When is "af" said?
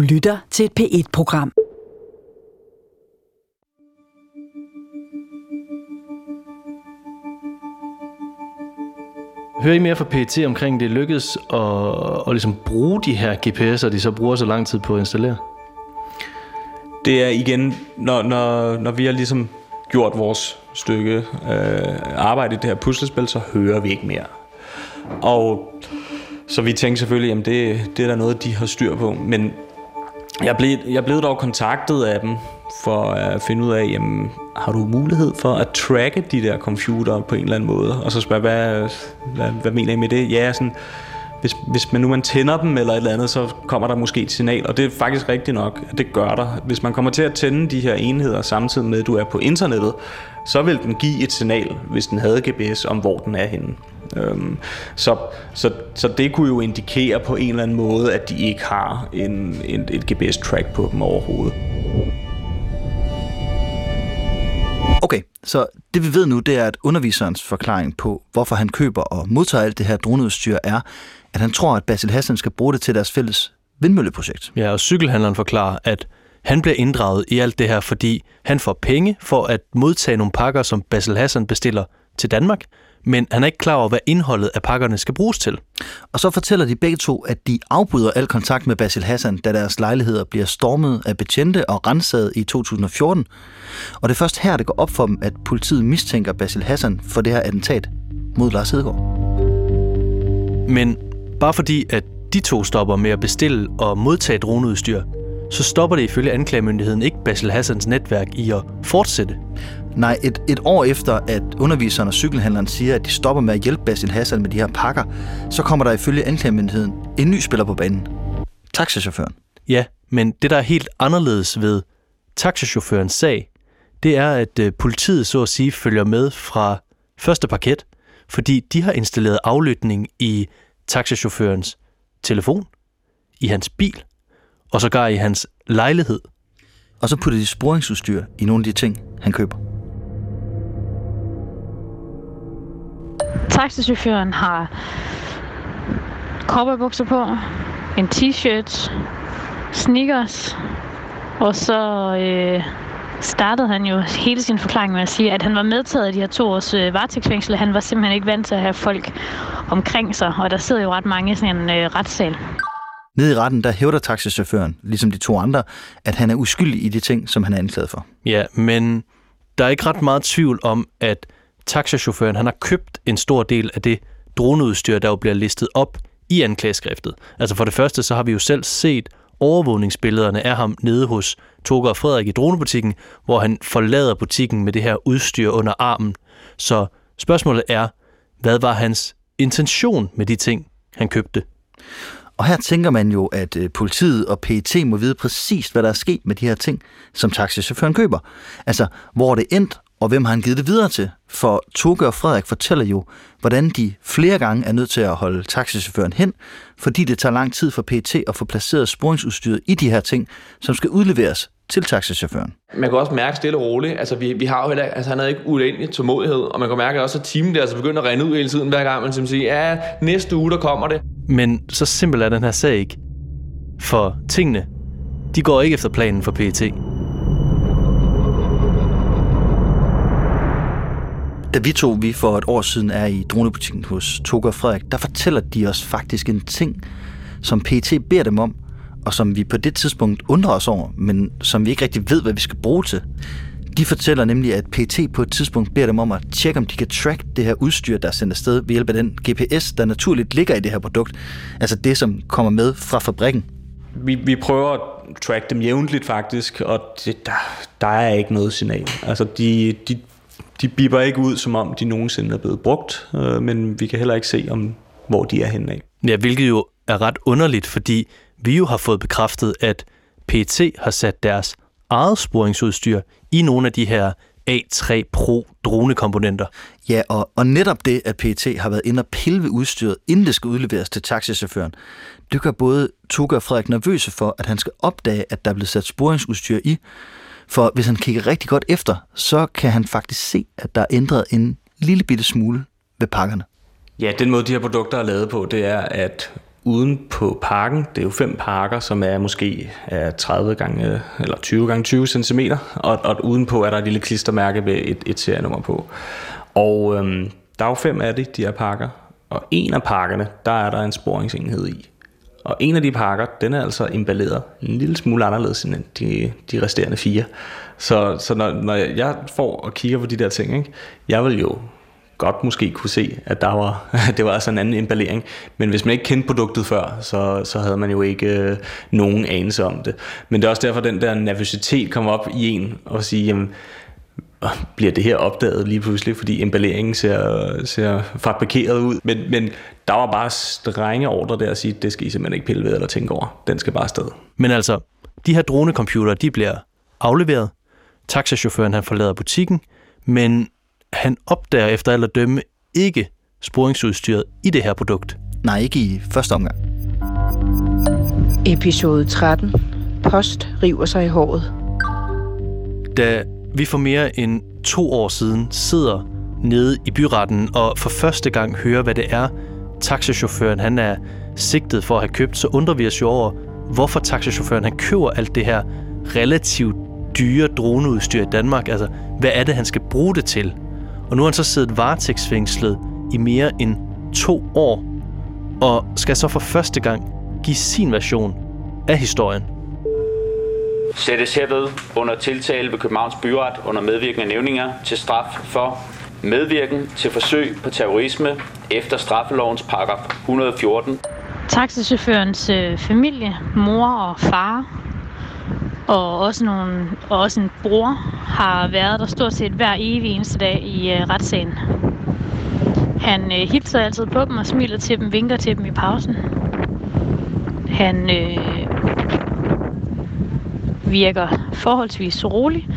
32.04-32.20, 33.72-33.86, 84.54-84.62, 91.06-91.16, 138.60-138.64, 156.06-156.12, 173.74-173.82, 180.46-180.56, 248.90-248.94, 265.72-265.82, 273.66-273.72, 308.00-308.16, 309.74-309.82, 312.76-312.82, 388.88-388.98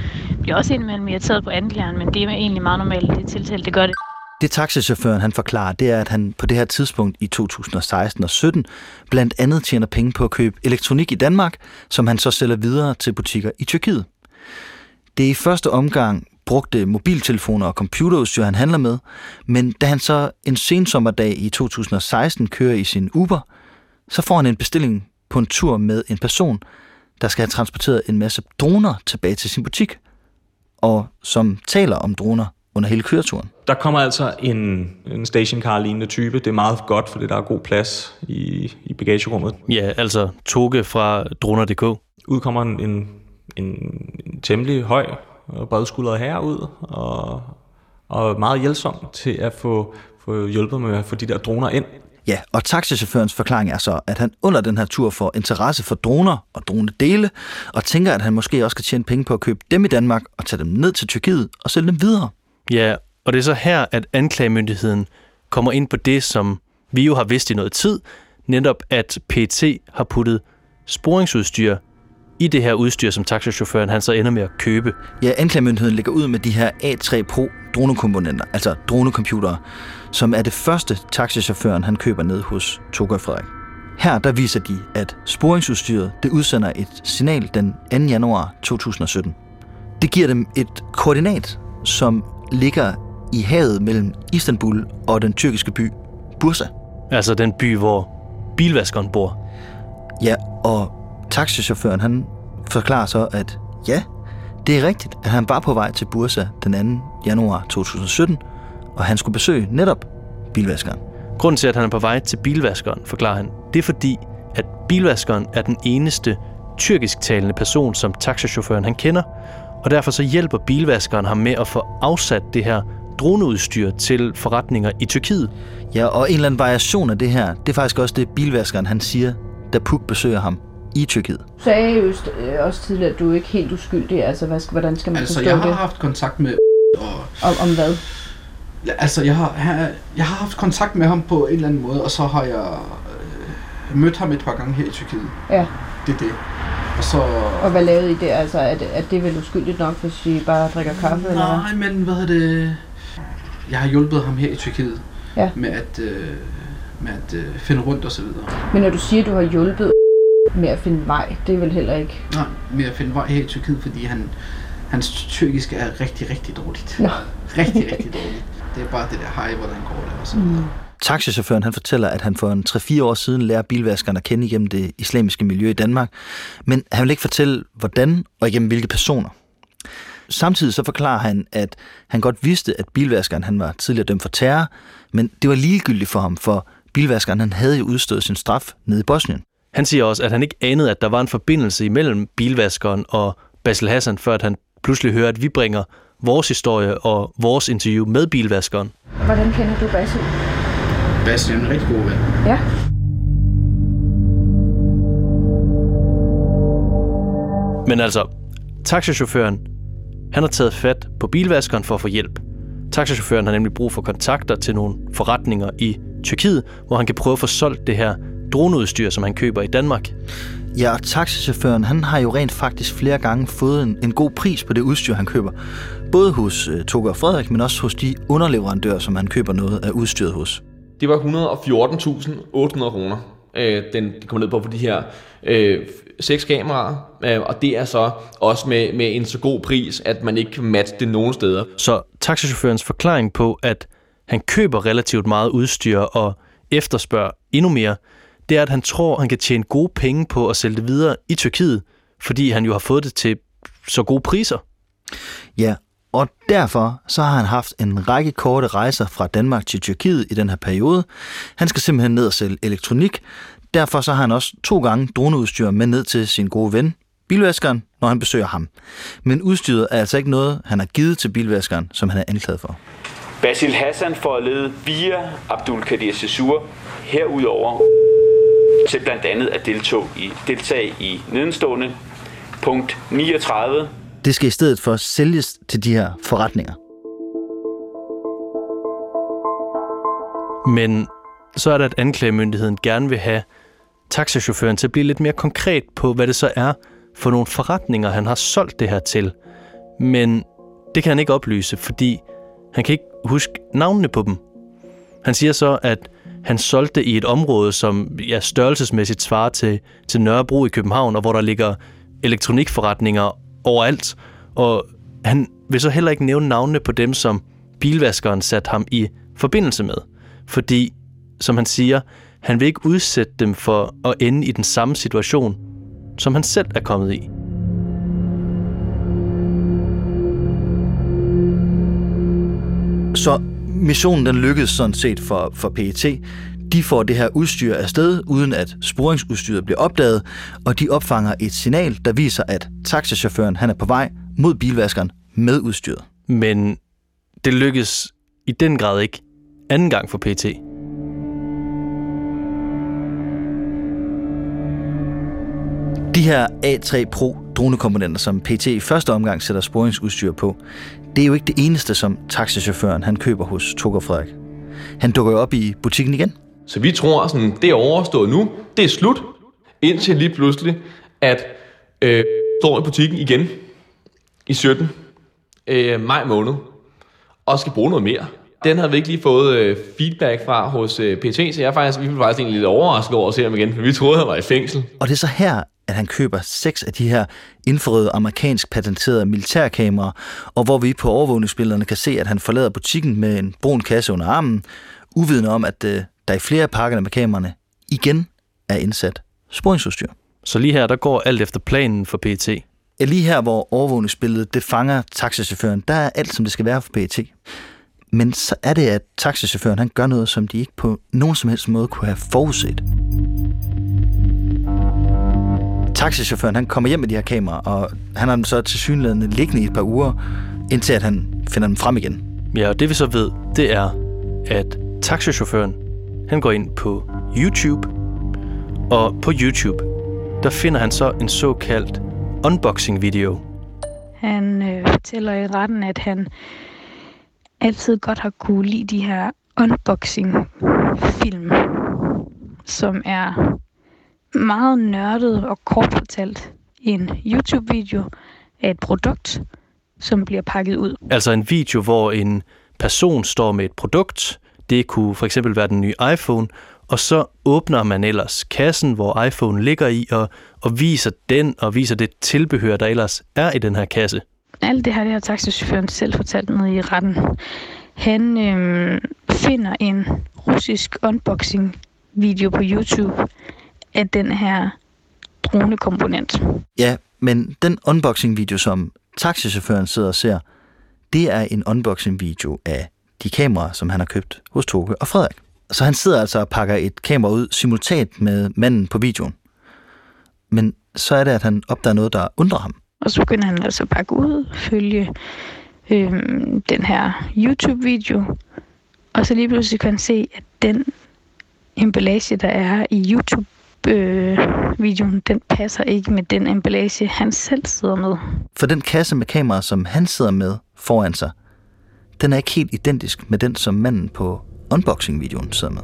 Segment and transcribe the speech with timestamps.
[0.41, 3.65] Bliver også indimellem irriteret på anklageren, men det er egentlig meget normalt i det tiltalte
[3.65, 3.95] det gør det.
[4.41, 8.29] Det taxichaufføren han forklarer, det er, at han på det her tidspunkt i 2016 og
[8.29, 8.65] 17
[9.11, 11.57] blandt andet tjener penge på at købe elektronik i Danmark,
[11.89, 14.05] som han så sælger videre til butikker i Tyrkiet.
[15.17, 18.97] Det er i første omgang brugte mobiltelefoner og computerudstyr, han handler med,
[19.45, 23.39] men da han så en sensommerdag i 2016 kører i sin Uber,
[24.09, 26.59] så får han en bestilling på en tur med en person,
[27.23, 29.97] der skal have transporteret en masse droner tilbage til sin butik,
[30.77, 33.49] og som taler om droner under hele køreturen.
[33.67, 36.39] Der kommer altså en, en stationcar-lignende type.
[36.39, 39.55] Det er meget godt, fordi der er god plads i, i bagagerummet.
[39.69, 41.99] Ja, altså Toge fra droner.dk.
[42.27, 43.09] Udkommer en, en,
[43.55, 43.65] en,
[44.25, 45.05] en temmelig høj
[45.47, 47.41] og bredskuldret herre ud, og,
[48.09, 51.85] og meget hjælpsom til at få, få hjulpet med at få de der droner ind.
[52.27, 55.95] Ja, og taxichaufførens forklaring er så, at han under den her tur får interesse for
[55.95, 57.29] droner og dronedele,
[57.73, 60.23] og tænker, at han måske også kan tjene penge på at købe dem i Danmark
[60.37, 62.29] og tage dem ned til Tyrkiet og sælge dem videre.
[62.71, 65.07] Ja, og det er så her, at anklagemyndigheden
[65.49, 66.59] kommer ind på det, som
[66.91, 67.99] vi jo har vidst i noget tid,
[68.47, 70.41] netop at PT har puttet
[70.85, 71.77] sporingsudstyr
[72.39, 74.93] i det her udstyr, som taxachaufføren han så ender med at købe.
[75.21, 79.57] Ja, anklagemyndigheden lægger ud med de her A3 Pro dronekomponenter, altså dronecomputere,
[80.13, 83.45] som er det første taxichaufføren han køber ned hos Togo Frederik.
[83.99, 87.97] Her der viser de, at sporingsudstyret det udsender et signal den 2.
[87.97, 89.35] januar 2017.
[90.01, 92.93] Det giver dem et koordinat, som ligger
[93.33, 95.91] i havet mellem Istanbul og den tyrkiske by
[96.39, 96.65] Bursa.
[97.11, 98.09] Altså den by, hvor
[98.57, 99.37] bilvaskeren bor.
[100.23, 100.91] Ja, og
[101.31, 102.25] taxichaufføren han
[102.69, 104.03] forklarer så, at ja,
[104.67, 107.03] det er rigtigt, at han var på vej til Bursa den 2.
[107.25, 108.37] januar 2017,
[108.95, 110.12] og han skulle besøge netop
[110.53, 110.99] bilvaskeren.
[111.39, 114.17] Grunden til, at han er på vej til bilvaskeren, forklarer han, det er fordi,
[114.55, 116.37] at bilvaskeren er den eneste
[116.77, 119.21] tyrkisktalende person, som taxachaufføren han kender,
[119.83, 122.81] og derfor så hjælper bilvaskeren ham med at få afsat det her
[123.19, 125.49] droneudstyr til forretninger i Tyrkiet.
[125.95, 128.85] Ja, og en eller anden variation af det her, det er faktisk også det, bilvaskeren
[128.85, 129.33] han siger,
[129.73, 130.59] da Puk besøger ham
[130.95, 131.39] i Tyrkiet.
[131.39, 132.03] Du sagde jo
[132.39, 134.25] øh, også tidligere, at du er ikke helt uskyldig.
[134.25, 135.75] Altså, hvad, hvordan skal man Altså, forstå jeg har det?
[135.75, 136.57] haft kontakt med
[136.97, 137.95] og, Om, om hvad?
[138.97, 139.55] Altså, jeg har,
[140.17, 142.67] jeg har haft kontakt med ham på en eller anden måde, og så har jeg
[143.91, 145.21] øh, mødt ham et par gange her i Tyrkiet.
[145.49, 145.65] Ja.
[146.07, 146.31] Det er det.
[146.97, 147.17] Og så...
[147.63, 148.35] Og hvad lavede I der?
[148.35, 151.73] Altså, er det, er det vel uskyldigt nok, hvis I bare drikker kaffe, eller hvad?
[151.81, 152.77] Nej, men hvad hedder det...
[153.71, 155.01] Jeg har hjulpet ham her i Tyrkiet
[155.37, 155.49] Ja.
[155.55, 156.27] med at, øh,
[157.01, 158.43] med at øh, finde rundt og så videre.
[158.73, 159.91] Men når du siger, at du har hjulpet
[160.55, 162.21] med at finde vej, det er vel heller ikke...
[162.33, 164.29] Nej, med at finde vej her i Tyrkiet, fordi han,
[164.89, 166.95] hans tyrkiske er rigtig, rigtig dårligt.
[166.99, 167.09] Nå.
[167.57, 168.43] Rigtig, rigtig dårligt.
[168.93, 170.69] Bare det der, hej, hvordan går det, og så videre.
[171.01, 174.67] taxichaufføren han fortæller, at han for en 3-4 år siden lærer bilvaskeren at kende igennem
[174.67, 176.09] det islamiske miljø i Danmark,
[176.65, 179.29] men han vil ikke fortælle, hvordan og igennem hvilke personer.
[180.29, 181.75] Samtidig så forklarer han, at
[182.07, 184.67] han godt vidste, at bilvaskeren han var tidligere dømt for terror,
[185.13, 188.99] men det var ligegyldigt for ham, for bilvaskeren han havde jo udstået sin straf nede
[188.99, 189.43] i Bosnien.
[189.73, 193.37] Han siger også, at han ikke anede, at der var en forbindelse imellem bilvaskeren og
[193.63, 195.83] Basil Hassan, før at han pludselig hører, at vi bringer
[196.23, 198.91] vores historie og vores interview med bilvaskeren.
[199.25, 200.19] Hvordan kender du Basil?
[201.25, 202.17] Bastian er en rigtig god ven.
[202.45, 202.59] Ja.
[207.87, 208.27] Men altså,
[208.85, 209.59] taxichaufføren,
[210.33, 212.39] han har taget fat på bilvaskeren for at få hjælp.
[212.91, 217.31] Taxichaufføren har nemlig brug for kontakter til nogle forretninger i Tyrkiet, hvor han kan prøve
[217.31, 218.15] at få solgt det her
[218.53, 220.13] droneudstyr, som han køber i Danmark.
[220.77, 224.63] Ja, og taxichaufføren, han har jo rent faktisk flere gange fået en, en god pris
[224.63, 225.51] på det udstyr, han køber.
[226.13, 229.85] Både hos uh, Toga og Frederik, men også hos de underleverandører, som han køber noget
[229.85, 230.63] af udstyret hos.
[230.99, 233.17] Det var 114.800 kroner,
[233.55, 235.03] øh, den de kom ned på for de her
[235.43, 235.87] øh,
[236.19, 240.23] seks kameraer, øh, og det er så også med, med en så god pris, at
[240.23, 241.65] man ikke kan matche det nogen steder.
[241.77, 243.87] Så taxichaufførens forklaring på, at
[244.27, 246.33] han køber relativt meget udstyr og
[246.71, 247.95] efterspørger endnu mere,
[248.49, 251.15] det er, at han tror, han kan tjene gode penge på at sælge det videre
[251.29, 251.81] i Tyrkiet,
[252.21, 253.37] fordi han jo har fået det til
[253.87, 254.57] så gode priser.
[255.57, 255.75] Ja,
[256.13, 260.33] og derfor så har han haft en række korte rejser fra Danmark til Tyrkiet i
[260.33, 261.03] den her periode.
[261.55, 263.21] Han skal simpelthen ned og sælge elektronik.
[263.73, 266.95] Derfor så har han også to gange droneudstyr med ned til sin gode ven,
[267.27, 268.69] bilvaskeren, når han besøger ham.
[269.23, 272.61] Men udstyret er altså ikke noget, han har givet til bilvaskeren, som han er anklaget
[272.61, 272.77] for.
[273.41, 276.63] Basil Hassan får ledet via Abdul Kadir Sessur
[277.03, 277.81] herudover
[278.89, 281.91] til blandt andet at deltage i, deltage i nedenstående
[282.61, 283.89] punkt 39
[284.25, 286.73] det skal i stedet for sælges til de her forretninger.
[290.69, 291.07] Men
[291.57, 293.43] så er der, at anklagemyndigheden gerne vil have
[294.09, 296.73] taxachaufføren til at blive lidt mere konkret på, hvad det så er
[297.15, 299.31] for nogle forretninger, han har solgt det her til.
[299.99, 300.43] Men
[300.95, 302.19] det kan han ikke oplyse, fordi
[302.73, 304.37] han kan ikke huske navnene på dem.
[305.25, 306.09] Han siger så, at
[306.43, 311.15] han solgte det i et område, som ja, størrelsesmæssigt svarer til, til Nørrebro i København,
[311.15, 311.75] og hvor der ligger
[312.23, 314.15] elektronikforretninger overalt.
[314.55, 314.85] Og
[315.25, 317.41] han vil så heller ikke nævne navnene på dem, som
[317.79, 319.95] bilvaskeren satte ham i forbindelse med.
[320.47, 320.93] Fordi,
[321.41, 322.01] som han siger,
[322.39, 325.57] han vil ikke udsætte dem for at ende i den samme situation,
[326.17, 327.29] som han selv er kommet i.
[333.15, 336.05] Så missionen den lykkedes sådan set for, for PET.
[336.73, 340.21] De får det her udstyr afsted, uden at sporingsudstyret bliver opdaget,
[340.65, 345.11] og de opfanger et signal, der viser, at taxichaufføren han er på vej mod bilvaskeren
[345.35, 346.03] med udstyret.
[346.27, 346.77] Men
[347.45, 348.07] det lykkes
[348.47, 349.21] i den grad ikke
[349.69, 350.43] anden gang for PT.
[356.15, 360.57] De her A3 Pro dronekomponenter, som PT i første omgang sætter sporingsudstyr på,
[361.15, 364.29] det er jo ikke det eneste, som taxichaufføren han køber hos og Frederik.
[364.99, 366.33] Han dukker jo op i butikken igen.
[366.67, 369.21] Så vi tror sådan, det er overstået nu, det er slut,
[369.81, 370.77] indtil lige pludselig,
[371.21, 371.45] at
[372.01, 372.23] øh,
[372.61, 373.47] står i butikken igen
[374.47, 374.89] i 17
[375.67, 376.53] øh, maj måned,
[377.45, 378.25] og skal bruge noget mere.
[378.63, 381.71] Den havde vi ikke lige fået øh, feedback fra hos øh, PT, så jeg er
[381.71, 384.17] faktisk, vi blev faktisk egentlig lidt overrasket over at se ham igen, for vi troede,
[384.17, 384.83] han var i fængsel.
[384.99, 387.25] Og det er så her, at han køber seks af de her
[387.67, 390.11] infrarøde amerikansk patenterede militærkameraer,
[390.55, 394.13] og hvor vi på overvågningsbillederne kan se, at han forlader butikken med en brun kasse
[394.13, 394.65] under armen,
[395.15, 397.53] uvidende om, at øh, der i flere af pakkerne med kameraerne
[397.89, 398.27] igen
[398.69, 400.07] er indsat sporingsudstyr.
[400.43, 402.49] Så lige her, der går alt efter planen for PT.
[402.99, 406.81] Ja, lige her, hvor overvågningsbilledet det fanger taxichaufføren, der er alt, som det skal være
[406.81, 407.19] for PET.
[408.11, 411.49] Men så er det, at taxichaufføren han gør noget, som de ikke på nogen som
[411.49, 412.83] helst måde kunne have forudset.
[415.95, 419.29] Taxichaufføren han kommer hjem med de her kameraer, og han har dem så til synligheden
[419.29, 420.23] liggende i et par uger,
[420.71, 422.23] indtil at han finder dem frem igen.
[422.55, 423.89] Ja, og det vi så ved, det er,
[424.45, 425.82] at taxichaufføren,
[426.33, 427.87] han går ind på YouTube,
[428.91, 429.83] og på YouTube,
[430.43, 432.01] der finder han så en såkaldt
[432.45, 433.41] unboxing-video.
[434.15, 436.27] Han øh, fortæller i retten, at han
[437.61, 441.51] altid godt har kunne lide de her unboxing-film,
[442.65, 443.57] som er
[444.37, 448.03] meget nørdet og kort fortalt en YouTube-video
[448.61, 449.41] af et produkt,
[449.99, 450.95] som bliver pakket ud.
[451.11, 452.43] Altså en video, hvor en
[452.79, 454.39] person står med et produkt.
[454.69, 456.47] Det kunne for eksempel være den nye iPhone,
[456.87, 460.29] og så åbner man ellers kassen, hvor iPhone ligger i, og,
[460.61, 464.21] og viser den, og viser det tilbehør, der ellers er i den her kasse.
[464.61, 467.15] Alt det her, det har taxichaufføren selv fortalt ned i retten.
[467.93, 469.01] Han øh,
[469.31, 470.05] finder en
[470.47, 471.75] russisk unboxing
[472.13, 473.13] video på YouTube
[473.93, 474.69] af den her
[475.43, 476.41] dronekomponent.
[476.79, 480.39] Ja, men den unboxing-video, som taxichaufføren sidder og ser,
[481.13, 482.89] det er en unboxing-video af
[483.23, 485.37] de kameraer, som han har købt hos Toge og Frederik.
[485.71, 489.33] Så han sidder altså og pakker et kamera ud simultant med manden på videoen.
[490.49, 492.75] Men så er det, at han opdager noget, der undrer ham.
[493.01, 495.13] Og så begynder han altså at pakke ud, følge
[495.89, 498.37] øhm, den her YouTube-video.
[499.13, 500.85] Og så lige pludselig kan han se, at den
[501.75, 508.17] emballage, der er i YouTube-videoen, den passer ikke med den emballage, han selv sidder med.
[508.57, 511.31] For den kasse med kamera, som han sidder med foran sig,
[512.21, 515.81] den er ikke helt identisk med den, som manden på unboxing-videoen sidder med.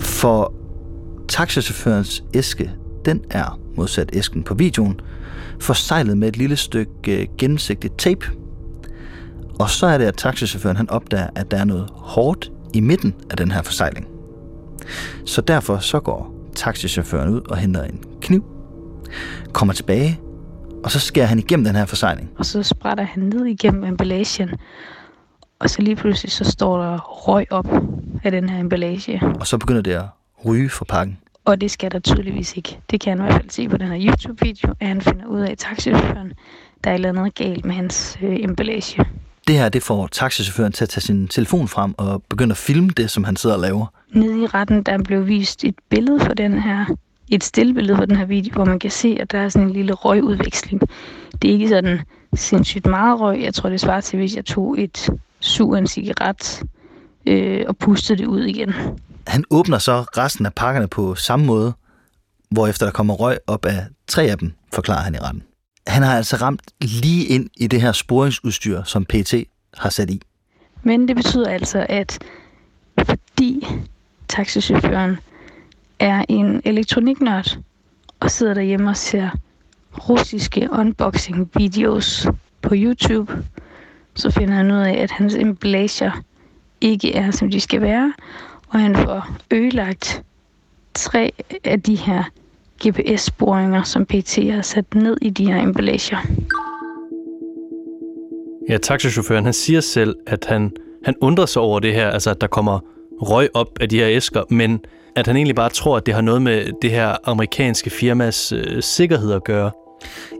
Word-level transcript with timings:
For 0.00 0.52
taxichaufførens 1.28 2.24
æske, 2.34 2.70
den 3.04 3.24
er, 3.30 3.60
modsat 3.76 4.10
æsken 4.12 4.42
på 4.42 4.54
videoen, 4.54 5.00
forsejlet 5.60 6.18
med 6.18 6.28
et 6.28 6.36
lille 6.36 6.56
stykke 6.56 7.22
øh, 7.22 7.26
gennemsigtigt 7.38 7.98
tape. 7.98 8.26
Og 9.58 9.70
så 9.70 9.86
er 9.86 9.98
det, 9.98 10.04
at 10.04 10.16
taxichaufføren 10.16 10.76
han 10.76 10.90
opdager, 10.90 11.28
at 11.34 11.50
der 11.50 11.56
er 11.56 11.64
noget 11.64 11.90
hårdt 11.94 12.52
i 12.74 12.80
midten 12.80 13.14
af 13.30 13.36
den 13.36 13.50
her 13.50 13.62
forsejling. 13.62 14.06
Så 15.24 15.40
derfor 15.40 15.78
så 15.78 16.00
går 16.00 16.34
taxichaufføren 16.54 17.28
ud 17.28 17.40
og 17.50 17.56
henter 17.56 17.84
en 17.84 18.00
kniv, 18.20 18.44
kommer 19.52 19.74
tilbage, 19.74 20.20
og 20.84 20.90
så 20.90 21.00
skærer 21.00 21.26
han 21.26 21.38
igennem 21.38 21.64
den 21.64 21.76
her 21.76 21.86
forsejling. 21.86 22.30
Og 22.38 22.46
så 22.46 22.62
sprætter 22.62 23.04
han 23.04 23.22
ned 23.22 23.46
igennem 23.46 23.84
emballagen. 23.84 24.50
Og 25.58 25.70
så 25.70 25.82
lige 25.82 25.96
pludselig 25.96 26.32
så 26.32 26.44
står 26.44 26.82
der 26.82 26.98
røg 26.98 27.46
op 27.50 27.66
af 28.24 28.30
den 28.30 28.48
her 28.48 28.60
emballage. 28.60 29.22
Og 29.40 29.46
så 29.46 29.58
begynder 29.58 29.82
det 29.82 29.92
at 29.92 30.04
ryge 30.46 30.68
fra 30.68 30.84
pakken. 30.84 31.18
Og 31.44 31.60
det 31.60 31.70
skal 31.70 31.90
der 31.90 31.98
tydeligvis 31.98 32.56
ikke. 32.56 32.78
Det 32.90 33.00
kan 33.00 33.10
han 33.10 33.18
i 33.18 33.22
hvert 33.22 33.40
fald 33.40 33.50
se 33.50 33.68
på 33.68 33.76
den 33.76 33.88
her 33.88 34.12
YouTube-video, 34.12 34.74
at 34.80 34.88
han 34.88 35.00
finder 35.00 35.26
ud 35.26 35.40
af, 35.40 35.54
taxichaufføren, 35.58 36.32
der 36.84 36.90
er 36.90 36.94
et 36.94 36.94
eller 36.94 37.08
andet 37.08 37.34
galt 37.34 37.64
med 37.64 37.74
hans 37.74 38.18
øh, 38.22 38.36
emballage. 38.40 39.04
Det 39.48 39.56
her, 39.56 39.68
det 39.68 39.82
får 39.82 40.06
taxichaufføren 40.06 40.72
til 40.72 40.84
at 40.84 40.88
tage 40.88 41.02
sin 41.02 41.28
telefon 41.28 41.68
frem 41.68 41.94
og 41.98 42.22
begynde 42.22 42.52
at 42.52 42.56
filme 42.56 42.88
det, 42.88 43.10
som 43.10 43.24
han 43.24 43.36
sidder 43.36 43.56
og 43.56 43.62
laver. 43.62 43.86
Nede 44.12 44.42
i 44.42 44.46
retten, 44.46 44.82
der 44.82 44.98
blev 45.02 45.26
vist 45.26 45.64
et 45.64 45.74
billede 45.90 46.20
for 46.20 46.34
den 46.34 46.62
her, 46.62 46.86
et 47.30 47.44
stillbillede 47.44 47.96
for 47.96 48.04
den 48.04 48.16
her 48.16 48.24
video, 48.24 48.52
hvor 48.52 48.64
man 48.64 48.78
kan 48.78 48.90
se, 48.90 49.16
at 49.20 49.32
der 49.32 49.38
er 49.38 49.48
sådan 49.48 49.68
en 49.68 49.72
lille 49.72 49.92
røgudveksling. 49.92 50.80
Det 51.42 51.48
er 51.48 51.52
ikke 51.52 51.68
sådan 51.68 52.00
sindssygt 52.34 52.86
meget 52.86 53.20
røg. 53.20 53.42
Jeg 53.42 53.54
tror, 53.54 53.68
det 53.68 53.80
svarer 53.80 54.00
til, 54.00 54.18
hvis 54.18 54.36
jeg 54.36 54.44
tog 54.44 54.80
et 54.80 55.10
sug 55.40 55.74
af 55.74 55.78
en 55.78 55.86
cigaret 55.86 56.62
øh, 57.26 57.64
og 57.68 57.76
pustede 57.76 58.18
det 58.18 58.26
ud 58.26 58.44
igen. 58.44 58.74
Han 59.26 59.44
åbner 59.50 59.78
så 59.78 60.00
resten 60.00 60.46
af 60.46 60.54
pakkerne 60.54 60.88
på 60.88 61.14
samme 61.14 61.46
måde, 61.46 61.72
hvorefter 62.50 62.86
der 62.86 62.92
kommer 62.92 63.14
røg 63.14 63.38
op 63.46 63.64
af 63.64 63.86
tre 64.06 64.22
af 64.22 64.38
dem, 64.38 64.52
forklarer 64.74 65.02
han 65.02 65.14
i 65.14 65.18
retten. 65.18 65.42
Han 65.86 66.02
har 66.02 66.16
altså 66.16 66.36
ramt 66.36 66.62
lige 66.80 67.26
ind 67.26 67.50
i 67.56 67.66
det 67.66 67.80
her 67.80 67.92
sporingsudstyr, 67.92 68.82
som 68.82 69.04
PT 69.04 69.34
har 69.74 69.90
sat 69.90 70.10
i. 70.10 70.22
Men 70.82 71.08
det 71.08 71.16
betyder 71.16 71.48
altså, 71.48 71.86
at 71.88 72.18
fordi 73.04 73.66
taxichaufføren 74.28 75.16
er 76.00 76.24
en 76.28 76.62
elektroniknørd 76.64 77.58
og 78.20 78.30
sidder 78.30 78.54
derhjemme 78.54 78.90
og 78.90 78.96
ser 78.96 79.28
russiske 80.08 80.68
unboxing-videos 80.72 82.26
på 82.62 82.74
YouTube, 82.74 83.32
så 84.14 84.30
finder 84.30 84.54
han 84.54 84.70
ud 84.70 84.78
af, 84.78 84.92
at 84.92 85.10
hans 85.10 85.34
emballager 85.34 86.10
ikke 86.80 87.14
er, 87.14 87.30
som 87.30 87.50
de 87.50 87.60
skal 87.60 87.80
være, 87.80 88.12
og 88.68 88.80
han 88.80 88.96
får 88.96 89.36
ødelagt 89.50 90.22
tre 90.94 91.32
af 91.64 91.82
de 91.82 91.94
her 91.96 92.24
GPS-sporinger, 92.86 93.82
som 93.82 94.06
PT 94.06 94.38
har 94.52 94.62
sat 94.62 94.94
ned 94.94 95.16
i 95.22 95.30
de 95.30 95.46
her 95.46 95.62
emballager. 95.62 96.18
Ja, 98.68 98.78
taxichaufføren, 98.78 99.44
han 99.44 99.52
siger 99.52 99.80
selv, 99.80 100.16
at 100.26 100.44
han, 100.44 100.72
han 101.04 101.14
undrer 101.20 101.46
sig 101.46 101.62
over 101.62 101.80
det 101.80 101.94
her, 101.94 102.10
altså 102.10 102.30
at 102.30 102.40
der 102.40 102.46
kommer 102.46 102.80
røg 103.22 103.48
op 103.54 103.68
af 103.80 103.88
de 103.88 103.98
her 103.98 104.08
æsker, 104.08 104.42
men 104.50 104.80
at 105.16 105.26
han 105.26 105.36
egentlig 105.36 105.56
bare 105.56 105.70
tror, 105.70 105.96
at 105.96 106.06
det 106.06 106.14
har 106.14 106.20
noget 106.20 106.42
med 106.42 106.66
det 106.82 106.90
her 106.90 107.16
amerikanske 107.24 107.90
firmas 107.90 108.52
øh, 108.52 108.82
sikkerhed 108.82 109.32
at 109.32 109.44
gøre. 109.44 109.70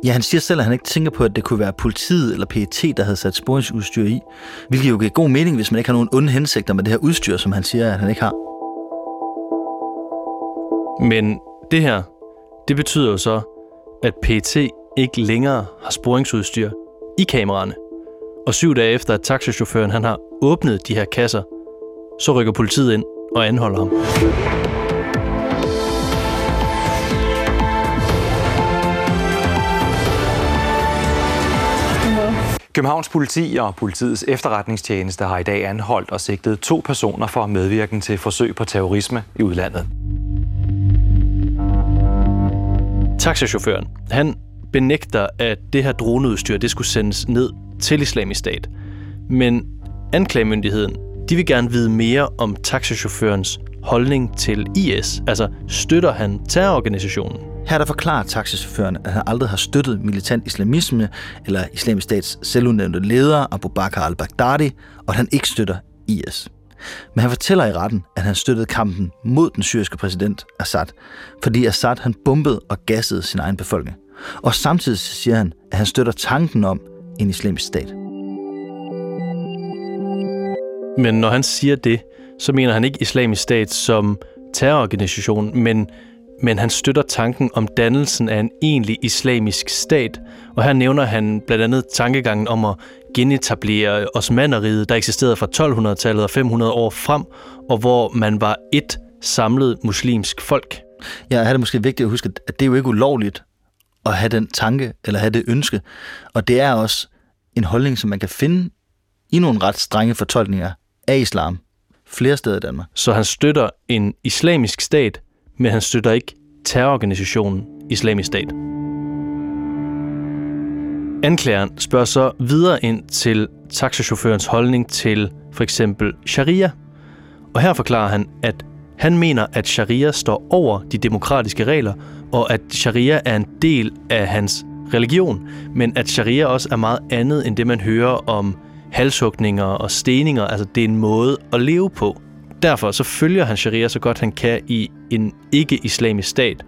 Ja, 0.04 0.12
han 0.12 0.22
siger 0.22 0.40
selv, 0.40 0.60
at 0.60 0.64
han 0.64 0.72
ikke 0.72 0.84
tænker 0.84 1.10
på, 1.10 1.24
at 1.24 1.36
det 1.36 1.44
kunne 1.44 1.58
være 1.58 1.72
politiet 1.72 2.32
eller 2.32 2.46
PET, 2.46 2.96
der 2.96 3.02
havde 3.02 3.16
sat 3.16 3.34
sporingsudstyr 3.34 4.04
i. 4.04 4.20
Hvilket 4.68 4.90
jo 4.90 4.98
giver 4.98 5.10
god 5.10 5.28
mening, 5.28 5.56
hvis 5.56 5.72
man 5.72 5.78
ikke 5.78 5.88
har 5.88 5.94
nogen 5.94 6.08
onde 6.12 6.32
hensigter 6.32 6.74
med 6.74 6.84
det 6.84 6.90
her 6.90 6.98
udstyr, 6.98 7.36
som 7.36 7.52
han 7.52 7.62
siger, 7.62 7.92
at 7.92 7.98
han 7.98 8.08
ikke 8.08 8.20
har. 8.20 8.32
Men 11.04 11.40
det 11.70 11.82
her, 11.82 12.02
det 12.68 12.76
betyder 12.76 13.10
jo 13.10 13.16
så, 13.16 13.40
at 14.02 14.14
PET 14.22 14.56
ikke 14.96 15.20
længere 15.20 15.66
har 15.82 15.90
sporingsudstyr 15.90 16.70
i 17.18 17.22
kameraerne. 17.22 17.74
Og 18.46 18.54
syv 18.54 18.74
dage 18.74 18.92
efter, 18.92 19.14
at 19.14 19.22
taxichaufføren 19.22 19.90
han 19.90 20.04
har 20.04 20.18
åbnet 20.42 20.88
de 20.88 20.94
her 20.94 21.04
kasser, 21.04 21.42
så 22.20 22.32
rykker 22.32 22.52
politiet 22.52 22.92
ind 22.92 23.04
og 23.36 23.48
anholder 23.48 23.78
ham. 23.78 23.90
Københavns 32.72 33.08
politi 33.08 33.56
og 33.60 33.76
politiets 33.76 34.24
efterretningstjeneste 34.28 35.24
har 35.24 35.38
i 35.38 35.42
dag 35.42 35.66
anholdt 35.66 36.10
og 36.10 36.20
sigtet 36.20 36.60
to 36.60 36.82
personer 36.84 37.26
for 37.26 37.46
medvirken 37.46 38.00
til 38.00 38.18
forsøg 38.18 38.54
på 38.54 38.64
terrorisme 38.64 39.22
i 39.38 39.42
udlandet. 39.42 39.86
Taxichaufføren, 43.18 43.86
han 44.10 44.34
benægter, 44.72 45.26
at 45.38 45.58
det 45.72 45.84
her 45.84 45.92
droneudstyr 45.92 46.58
det 46.58 46.70
skulle 46.70 46.88
sendes 46.88 47.28
ned 47.28 47.50
til 47.80 48.02
islamisk 48.02 48.38
stat. 48.38 48.68
Men 49.30 49.66
anklagemyndigheden, 50.12 50.96
de 51.28 51.36
vil 51.36 51.46
gerne 51.46 51.70
vide 51.70 51.90
mere 51.90 52.28
om 52.38 52.56
taxichaufførens 52.56 53.58
holdning 53.82 54.36
til 54.36 54.66
IS. 54.76 55.22
Altså, 55.26 55.48
støtter 55.68 56.12
han 56.12 56.44
terrororganisationen? 56.48 57.38
Her 57.66 57.78
der 57.78 57.84
forklarer 57.84 58.22
taxichaufføren, 58.22 58.96
at 59.04 59.12
han 59.12 59.22
aldrig 59.26 59.50
har 59.50 59.56
støttet 59.56 60.04
militant 60.04 60.46
islamisme 60.46 61.08
eller 61.46 61.64
islamisk 61.72 62.04
stats 62.04 62.38
selvudnævnte 62.42 63.00
leder 63.00 63.46
Abu 63.54 63.68
Bakr 63.68 63.98
al-Baghdadi, 63.98 64.70
og 64.98 65.08
at 65.08 65.14
han 65.14 65.28
ikke 65.32 65.48
støtter 65.48 65.76
IS. 66.06 66.48
Men 67.14 67.20
han 67.20 67.30
fortæller 67.30 67.66
i 67.66 67.72
retten, 67.72 68.04
at 68.16 68.22
han 68.22 68.34
støttede 68.34 68.66
kampen 68.66 69.10
mod 69.24 69.50
den 69.54 69.62
syriske 69.62 69.96
præsident 69.96 70.44
Assad, 70.60 70.86
fordi 71.42 71.66
Assad 71.66 71.96
han 72.00 72.14
bombede 72.24 72.60
og 72.68 72.78
gassede 72.86 73.22
sin 73.22 73.40
egen 73.40 73.56
befolkning. 73.56 73.96
Og 74.42 74.54
samtidig 74.54 74.98
siger 74.98 75.36
han, 75.36 75.52
at 75.72 75.78
han 75.78 75.86
støtter 75.86 76.12
tanken 76.12 76.64
om 76.64 76.80
en 77.18 77.30
islamisk 77.30 77.66
stat. 77.66 78.07
Men 80.98 81.14
når 81.14 81.30
han 81.30 81.42
siger 81.42 81.76
det, 81.76 82.00
så 82.38 82.52
mener 82.52 82.72
han 82.72 82.84
ikke 82.84 83.02
islamisk 83.02 83.42
stat 83.42 83.70
som 83.72 84.18
terrororganisation, 84.54 85.62
men, 85.62 85.90
men 86.42 86.58
han 86.58 86.70
støtter 86.70 87.02
tanken 87.02 87.50
om 87.54 87.68
dannelsen 87.76 88.28
af 88.28 88.40
en 88.40 88.50
egentlig 88.62 88.98
islamisk 89.02 89.68
stat. 89.68 90.20
Og 90.56 90.64
her 90.64 90.72
nævner 90.72 91.04
han 91.04 91.42
blandt 91.46 91.64
andet 91.64 91.84
tankegangen 91.94 92.48
om 92.48 92.64
at 92.64 92.74
genetablere 93.14 94.06
Osmaneriet, 94.14 94.88
der 94.88 94.94
eksisterede 94.94 95.36
fra 95.36 95.46
1200-tallet 95.92 96.24
og 96.24 96.30
500 96.30 96.72
år 96.72 96.90
frem, 96.90 97.24
og 97.70 97.78
hvor 97.78 98.10
man 98.14 98.40
var 98.40 98.56
et 98.72 98.98
samlet 99.22 99.78
muslimsk 99.84 100.40
folk. 100.40 100.80
Ja, 101.30 101.36
her 101.36 101.48
er 101.48 101.52
det 101.52 101.60
måske 101.60 101.82
vigtigt 101.82 102.06
at 102.06 102.10
huske, 102.10 102.30
at 102.48 102.60
det 102.60 102.62
er 102.62 102.66
jo 102.66 102.74
ikke 102.74 102.88
ulovligt 102.88 103.42
at 104.06 104.16
have 104.16 104.28
den 104.28 104.46
tanke, 104.46 104.92
eller 105.04 105.20
have 105.20 105.30
det 105.30 105.44
ønske. 105.48 105.80
Og 106.34 106.48
det 106.48 106.60
er 106.60 106.72
også 106.72 107.08
en 107.56 107.64
holdning, 107.64 107.98
som 107.98 108.10
man 108.10 108.18
kan 108.18 108.28
finde 108.28 108.70
i 109.32 109.38
nogle 109.38 109.58
ret 109.62 109.78
strenge 109.78 110.14
fortolkninger 110.14 110.72
af 111.08 111.18
islam 111.18 111.58
flere 112.06 112.36
steder 112.36 112.56
i 112.56 112.60
Danmark. 112.60 112.86
Så 112.94 113.12
han 113.12 113.24
støtter 113.24 113.70
en 113.88 114.14
islamisk 114.24 114.80
stat, 114.80 115.20
men 115.56 115.72
han 115.72 115.80
støtter 115.80 116.12
ikke 116.12 116.34
terrororganisationen 116.64 117.64
Islamisk 117.90 118.26
Stat. 118.26 118.48
Anklageren 121.22 121.78
spørger 121.78 122.04
så 122.04 122.32
videre 122.40 122.84
ind 122.84 123.08
til 123.08 123.48
taxachaufførens 123.70 124.46
holdning 124.46 124.88
til 124.88 125.30
for 125.52 125.62
eksempel 125.62 126.12
sharia. 126.26 126.70
Og 127.54 127.60
her 127.60 127.72
forklarer 127.72 128.08
han, 128.08 128.28
at 128.42 128.64
han 128.98 129.18
mener, 129.18 129.46
at 129.52 129.68
sharia 129.68 130.12
står 130.12 130.46
over 130.50 130.80
de 130.92 130.98
demokratiske 130.98 131.64
regler, 131.64 131.94
og 132.32 132.52
at 132.52 132.60
sharia 132.70 133.20
er 133.24 133.36
en 133.36 133.46
del 133.62 133.92
af 134.10 134.28
hans 134.28 134.64
religion, 134.94 135.48
men 135.74 135.96
at 135.96 136.08
sharia 136.08 136.46
også 136.46 136.68
er 136.72 136.76
meget 136.76 136.98
andet 137.10 137.46
end 137.46 137.56
det, 137.56 137.66
man 137.66 137.80
hører 137.80 138.28
om 138.28 138.56
halshugninger 138.92 139.64
og 139.64 139.90
steninger. 139.90 140.44
Altså, 140.44 140.66
det 140.74 140.80
er 140.80 140.88
en 140.88 140.96
måde 140.96 141.36
at 141.52 141.60
leve 141.60 141.90
på. 141.90 142.20
Derfor 142.62 142.90
så 142.90 143.04
følger 143.04 143.44
han 143.44 143.56
sharia 143.56 143.88
så 143.88 143.98
godt 143.98 144.20
han 144.20 144.32
kan 144.32 144.60
i 144.66 144.90
en 145.10 145.32
ikke-islamisk 145.52 146.28
stat. 146.28 146.64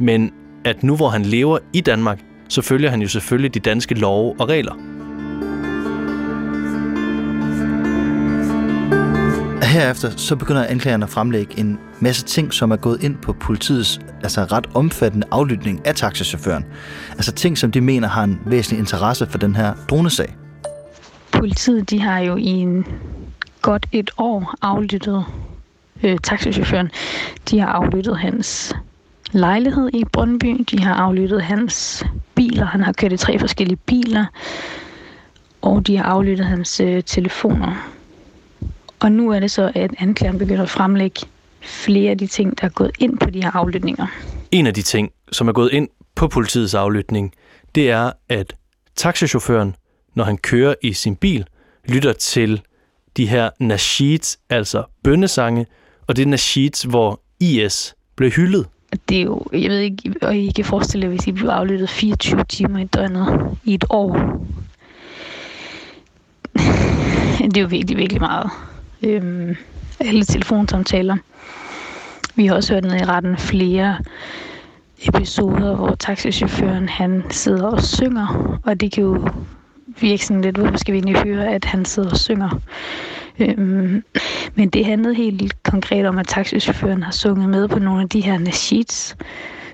Men 0.00 0.32
at 0.64 0.82
nu 0.82 0.96
hvor 0.96 1.08
han 1.08 1.22
lever 1.22 1.58
i 1.72 1.80
Danmark, 1.80 2.20
så 2.48 2.62
følger 2.62 2.90
han 2.90 3.02
jo 3.02 3.08
selvfølgelig 3.08 3.54
de 3.54 3.60
danske 3.60 3.94
love 3.94 4.34
og 4.40 4.48
regler. 4.48 4.72
Herefter 9.72 10.10
så 10.16 10.36
begynder 10.36 10.66
anklagerne 10.66 11.04
at 11.04 11.10
fremlægge 11.10 11.58
en 11.58 11.78
masse 12.00 12.24
ting, 12.24 12.52
som 12.52 12.70
er 12.70 12.76
gået 12.76 13.02
ind 13.02 13.16
på 13.16 13.32
politiets 13.32 14.00
altså 14.22 14.44
ret 14.44 14.66
omfattende 14.74 15.26
aflytning 15.30 15.86
af 15.86 15.94
taxichaufføren. 15.94 16.64
Altså 17.10 17.32
ting, 17.32 17.58
som 17.58 17.70
de 17.72 17.80
mener 17.80 18.08
har 18.08 18.24
en 18.24 18.40
væsentlig 18.46 18.78
interesse 18.78 19.26
for 19.26 19.38
den 19.38 19.56
her 19.56 19.74
dronesag. 19.90 20.41
Politiet 21.32 21.90
de 21.90 22.00
har 22.00 22.18
jo 22.18 22.36
i 22.36 22.46
en 22.46 22.86
godt 23.62 23.86
et 23.92 24.10
år 24.18 24.54
aflyttet 24.62 25.24
øh, 26.02 26.18
taxichaufføren. 26.18 26.90
De 27.50 27.58
har 27.58 27.66
aflyttet 27.66 28.18
hans 28.18 28.74
lejlighed 29.32 29.90
i 29.94 30.04
Brøndby. 30.12 30.64
De 30.70 30.80
har 30.80 30.94
aflyttet 30.94 31.42
hans 31.42 32.04
biler. 32.34 32.66
Han 32.66 32.80
har 32.80 32.92
kørt 32.92 33.12
i 33.12 33.16
tre 33.16 33.38
forskellige 33.38 33.76
biler. 33.76 34.26
Og 35.62 35.86
de 35.86 35.96
har 35.96 36.04
aflyttet 36.04 36.46
hans 36.46 36.80
øh, 36.80 37.02
telefoner. 37.02 37.88
Og 39.00 39.12
nu 39.12 39.30
er 39.30 39.40
det 39.40 39.50
så, 39.50 39.72
at 39.74 39.90
anklageren 39.98 40.38
begynder 40.38 40.62
at 40.62 40.70
fremlægge 40.70 41.20
flere 41.62 42.10
af 42.10 42.18
de 42.18 42.26
ting, 42.26 42.60
der 42.60 42.66
er 42.66 42.70
gået 42.70 42.90
ind 42.98 43.18
på 43.18 43.30
de 43.30 43.42
her 43.42 43.56
aflytninger. 43.56 44.06
En 44.50 44.66
af 44.66 44.74
de 44.74 44.82
ting, 44.82 45.10
som 45.32 45.48
er 45.48 45.52
gået 45.52 45.72
ind 45.72 45.88
på 46.14 46.28
politiets 46.28 46.74
aflytning, 46.74 47.32
det 47.74 47.90
er, 47.90 48.12
at 48.28 48.54
taxichaufføren, 48.96 49.76
når 50.14 50.24
han 50.24 50.36
kører 50.36 50.74
i 50.82 50.92
sin 50.92 51.16
bil, 51.16 51.46
lytter 51.88 52.12
til 52.12 52.62
de 53.16 53.26
her 53.26 53.50
nasheeds, 53.60 54.38
altså 54.50 54.84
bønnesange, 55.04 55.66
og 56.06 56.16
det 56.16 56.22
er 56.22 56.26
nasheeds, 56.26 56.82
hvor 56.82 57.20
IS 57.40 57.94
blev 58.16 58.30
hyldet. 58.30 58.66
Det 59.08 59.18
er 59.18 59.22
jo, 59.22 59.42
jeg 59.52 59.70
ved 59.70 59.78
ikke, 59.78 60.14
og 60.22 60.36
I 60.36 60.52
kan 60.56 60.64
forestille 60.64 61.04
jer, 61.04 61.08
hvis 61.08 61.26
I 61.26 61.32
blev 61.32 61.48
aflyttet 61.48 61.90
24 61.90 62.44
timer 62.44 62.78
i 62.78 62.84
døgnet 62.84 63.58
i 63.64 63.74
et 63.74 63.84
år. 63.90 64.16
Det 67.42 67.56
er 67.56 67.60
jo 67.60 67.66
virkelig, 67.66 67.96
virkelig 67.96 68.20
meget. 68.20 68.50
Øhm, 69.02 69.56
alle 70.00 70.24
telefonsamtaler. 70.24 71.16
Vi 72.34 72.46
har 72.46 72.54
også 72.54 72.74
hørt 72.74 72.84
ned 72.84 72.94
i 72.94 73.04
retten 73.04 73.36
flere 73.36 73.98
episoder, 75.08 75.76
hvor 75.76 75.94
taxichaufføren 75.94 76.88
han 76.88 77.22
sidder 77.30 77.66
og 77.66 77.82
synger, 77.82 78.58
og 78.64 78.80
det 78.80 78.92
kan 78.92 79.04
jo 79.04 79.28
virke 80.00 80.26
sådan 80.26 80.42
lidt, 80.42 80.56
hvorfor 80.56 80.76
skal 80.76 80.94
vi 80.94 80.98
egentlig 80.98 81.16
høre, 81.16 81.54
at 81.54 81.64
han 81.64 81.84
sidder 81.84 82.10
og 82.10 82.16
synger. 82.16 82.60
Øhm, 83.38 84.04
men 84.54 84.68
det 84.68 84.86
handlede 84.86 85.14
helt 85.14 85.62
konkret 85.62 86.06
om, 86.06 86.18
at 86.18 86.28
taxichaufføren 86.28 87.02
har 87.02 87.12
sunget 87.12 87.48
med 87.48 87.68
på 87.68 87.78
nogle 87.78 88.02
af 88.02 88.08
de 88.08 88.20
her 88.20 88.38
nasheeds, 88.38 89.16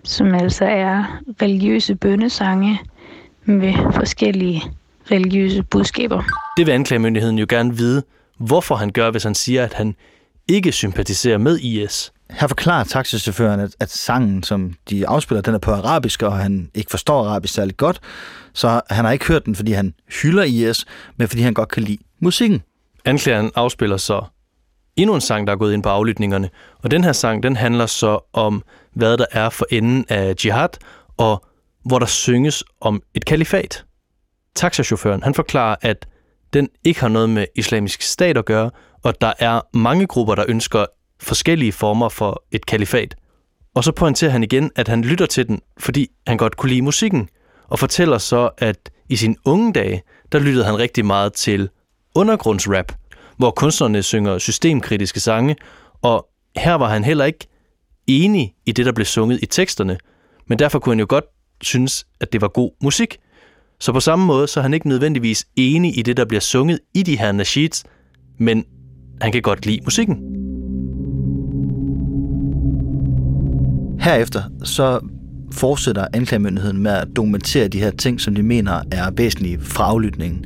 som 0.04 0.34
altså 0.34 0.64
er 0.64 1.20
religiøse 1.42 1.94
bønnesange 1.94 2.80
med 3.44 3.74
forskellige 3.94 4.62
religiøse 5.10 5.62
budskaber. 5.62 6.22
Det 6.56 6.66
vil 6.66 6.72
anklagemyndigheden 6.72 7.38
jo 7.38 7.46
gerne 7.48 7.76
vide, 7.76 8.02
hvorfor 8.38 8.74
han 8.74 8.90
gør, 8.90 9.10
hvis 9.10 9.22
han 9.22 9.34
siger, 9.34 9.64
at 9.64 9.74
han 9.74 9.94
ikke 10.48 10.72
sympatiserer 10.72 11.38
med 11.38 11.58
IS. 11.58 12.12
Her 12.30 12.46
forklarer 12.46 12.84
taxichaufføren, 12.84 13.60
at, 13.60 13.76
at 13.80 13.90
sangen, 13.90 14.42
som 14.42 14.74
de 14.90 15.08
afspiller, 15.08 15.42
den 15.42 15.54
er 15.54 15.58
på 15.58 15.70
arabisk, 15.70 16.22
og 16.22 16.38
han 16.38 16.70
ikke 16.74 16.90
forstår 16.90 17.24
arabisk 17.24 17.54
særlig 17.54 17.76
godt. 17.76 18.00
Så 18.58 18.80
han 18.90 19.04
har 19.04 19.12
ikke 19.12 19.26
hørt 19.26 19.46
den, 19.46 19.54
fordi 19.54 19.72
han 19.72 19.94
hylder 20.22 20.42
IS, 20.42 20.84
men 21.16 21.28
fordi 21.28 21.42
han 21.42 21.54
godt 21.54 21.68
kan 21.68 21.82
lide 21.82 21.98
musikken. 22.20 22.62
Anklageren 23.04 23.50
afspiller 23.54 23.96
så 23.96 24.24
endnu 24.96 25.14
en 25.14 25.20
sang, 25.20 25.46
der 25.46 25.52
er 25.52 25.56
gået 25.56 25.72
ind 25.72 25.82
på 25.82 25.88
aflytningerne. 25.88 26.50
Og 26.82 26.90
den 26.90 27.04
her 27.04 27.12
sang, 27.12 27.42
den 27.42 27.56
handler 27.56 27.86
så 27.86 28.18
om, 28.32 28.62
hvad 28.94 29.16
der 29.16 29.24
er 29.30 29.48
for 29.48 29.66
enden 29.70 30.04
af 30.08 30.34
jihad, 30.44 30.68
og 31.16 31.44
hvor 31.84 31.98
der 31.98 32.06
synges 32.06 32.64
om 32.80 33.02
et 33.14 33.24
kalifat. 33.24 33.84
Taxachaufføren, 34.54 35.22
han 35.22 35.34
forklarer, 35.34 35.76
at 35.82 36.06
den 36.52 36.68
ikke 36.84 37.00
har 37.00 37.08
noget 37.08 37.30
med 37.30 37.46
islamisk 37.54 38.02
stat 38.02 38.36
at 38.36 38.44
gøre, 38.44 38.70
og 39.02 39.20
der 39.20 39.32
er 39.38 39.76
mange 39.76 40.06
grupper, 40.06 40.34
der 40.34 40.44
ønsker 40.48 40.86
forskellige 41.20 41.72
former 41.72 42.08
for 42.08 42.44
et 42.50 42.66
kalifat. 42.66 43.16
Og 43.74 43.84
så 43.84 43.92
pointerer 43.92 44.30
han 44.30 44.42
igen, 44.42 44.70
at 44.76 44.88
han 44.88 45.02
lytter 45.02 45.26
til 45.26 45.48
den, 45.48 45.60
fordi 45.78 46.08
han 46.26 46.36
godt 46.36 46.56
kunne 46.56 46.70
lide 46.70 46.82
musikken, 46.82 47.28
og 47.68 47.78
fortæller 47.78 48.18
så, 48.18 48.50
at 48.58 48.90
i 49.08 49.16
sin 49.16 49.36
unge 49.44 49.72
dage, 49.72 50.02
der 50.32 50.38
lyttede 50.38 50.64
han 50.64 50.78
rigtig 50.78 51.06
meget 51.06 51.32
til 51.32 51.68
undergrundsrap, 52.14 52.92
hvor 53.36 53.50
kunstnerne 53.50 54.02
synger 54.02 54.38
systemkritiske 54.38 55.20
sange, 55.20 55.56
og 56.02 56.28
her 56.56 56.74
var 56.74 56.88
han 56.88 57.04
heller 57.04 57.24
ikke 57.24 57.46
enig 58.06 58.54
i 58.66 58.72
det, 58.72 58.86
der 58.86 58.92
blev 58.92 59.04
sunget 59.04 59.42
i 59.42 59.46
teksterne, 59.46 59.98
men 60.46 60.58
derfor 60.58 60.78
kunne 60.78 60.92
han 60.92 61.00
jo 61.00 61.06
godt 61.08 61.24
synes, 61.62 62.06
at 62.20 62.32
det 62.32 62.40
var 62.40 62.48
god 62.48 62.70
musik. 62.82 63.18
Så 63.80 63.92
på 63.92 64.00
samme 64.00 64.26
måde, 64.26 64.46
så 64.46 64.60
er 64.60 64.62
han 64.62 64.74
ikke 64.74 64.88
nødvendigvis 64.88 65.46
enig 65.56 65.98
i 65.98 66.02
det, 66.02 66.16
der 66.16 66.24
bliver 66.24 66.40
sunget 66.40 66.80
i 66.94 67.02
de 67.02 67.18
her 67.18 67.32
nasheeds, 67.32 67.84
men 68.38 68.64
han 69.20 69.32
kan 69.32 69.42
godt 69.42 69.66
lide 69.66 69.80
musikken. 69.84 70.16
Herefter 74.00 74.42
så 74.64 75.00
fortsætter 75.52 76.06
anklagemyndigheden 76.12 76.82
med 76.82 76.90
at 76.90 77.08
dokumentere 77.16 77.68
de 77.68 77.78
her 77.78 77.90
ting, 77.90 78.20
som 78.20 78.34
de 78.34 78.42
mener 78.42 78.82
er 78.90 79.10
væsentlige 79.10 79.58
fra 79.60 79.84
aflytningen. 79.84 80.44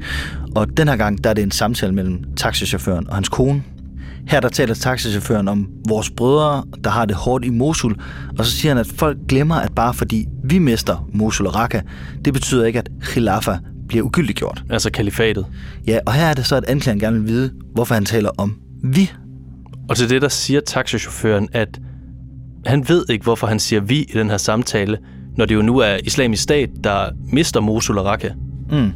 Og 0.55 0.77
den 0.77 0.89
her 0.89 0.97
gang, 0.97 1.25
der 1.25 1.31
er 1.31 1.35
det 1.35 1.43
en 1.43 1.51
samtale 1.51 1.95
mellem 1.95 2.25
taxichaufføren 2.37 3.09
og 3.09 3.15
hans 3.15 3.29
kone. 3.29 3.63
Her 4.29 4.41
der 4.41 4.49
taler 4.49 4.75
taxichaufføren 4.75 5.49
om 5.49 5.69
vores 5.89 6.11
brødre, 6.11 6.65
der 6.85 6.91
har 6.91 7.05
det 7.05 7.17
hårdt 7.17 7.45
i 7.45 7.51
Mosul, 7.51 7.97
og 8.39 8.47
så 8.47 8.53
siger 8.53 8.75
han, 8.75 8.81
at 8.81 8.87
folk 8.87 9.19
glemmer, 9.29 9.55
at 9.55 9.75
bare 9.75 9.95
fordi 9.95 10.27
vi 10.45 10.59
mister 10.59 11.09
Mosul 11.13 11.47
og 11.47 11.55
Raqqa, 11.55 11.81
det 12.25 12.33
betyder 12.33 12.65
ikke, 12.65 12.79
at 12.79 12.91
Khilafa 13.03 13.57
bliver 13.89 14.05
ugyldiggjort. 14.05 14.65
Altså 14.71 14.91
kalifatet. 14.91 15.47
Ja, 15.87 15.99
og 16.07 16.13
her 16.13 16.27
er 16.27 16.35
det 16.35 16.47
så, 16.47 16.57
at 16.57 16.65
anklageren 16.65 17.01
gerne 17.01 17.19
vil 17.21 17.29
vide, 17.29 17.53
hvorfor 17.75 17.95
han 17.95 18.05
taler 18.05 18.31
om 18.39 18.57
vi. 18.85 19.13
Og 19.89 19.97
til 19.97 20.11
det, 20.11 20.23
der 20.23 20.29
siger 20.29 20.61
taxichaufføren, 20.61 21.49
at 21.53 21.81
han 22.67 22.89
ved 22.89 23.05
ikke, 23.09 23.23
hvorfor 23.23 23.47
han 23.47 23.59
siger 23.59 23.81
vi 23.81 23.99
i 23.99 24.13
den 24.15 24.31
her 24.31 24.37
samtale, 24.37 24.99
når 25.37 25.45
det 25.47 25.55
jo 25.55 25.63
nu 25.63 25.79
er 25.79 25.97
islamisk 26.05 26.43
stat, 26.43 26.71
der 26.85 27.07
mister 27.33 27.61
Mosul 27.61 27.99
og 27.99 28.05
Raqqa. 28.05 28.31
Mm. 28.71 28.93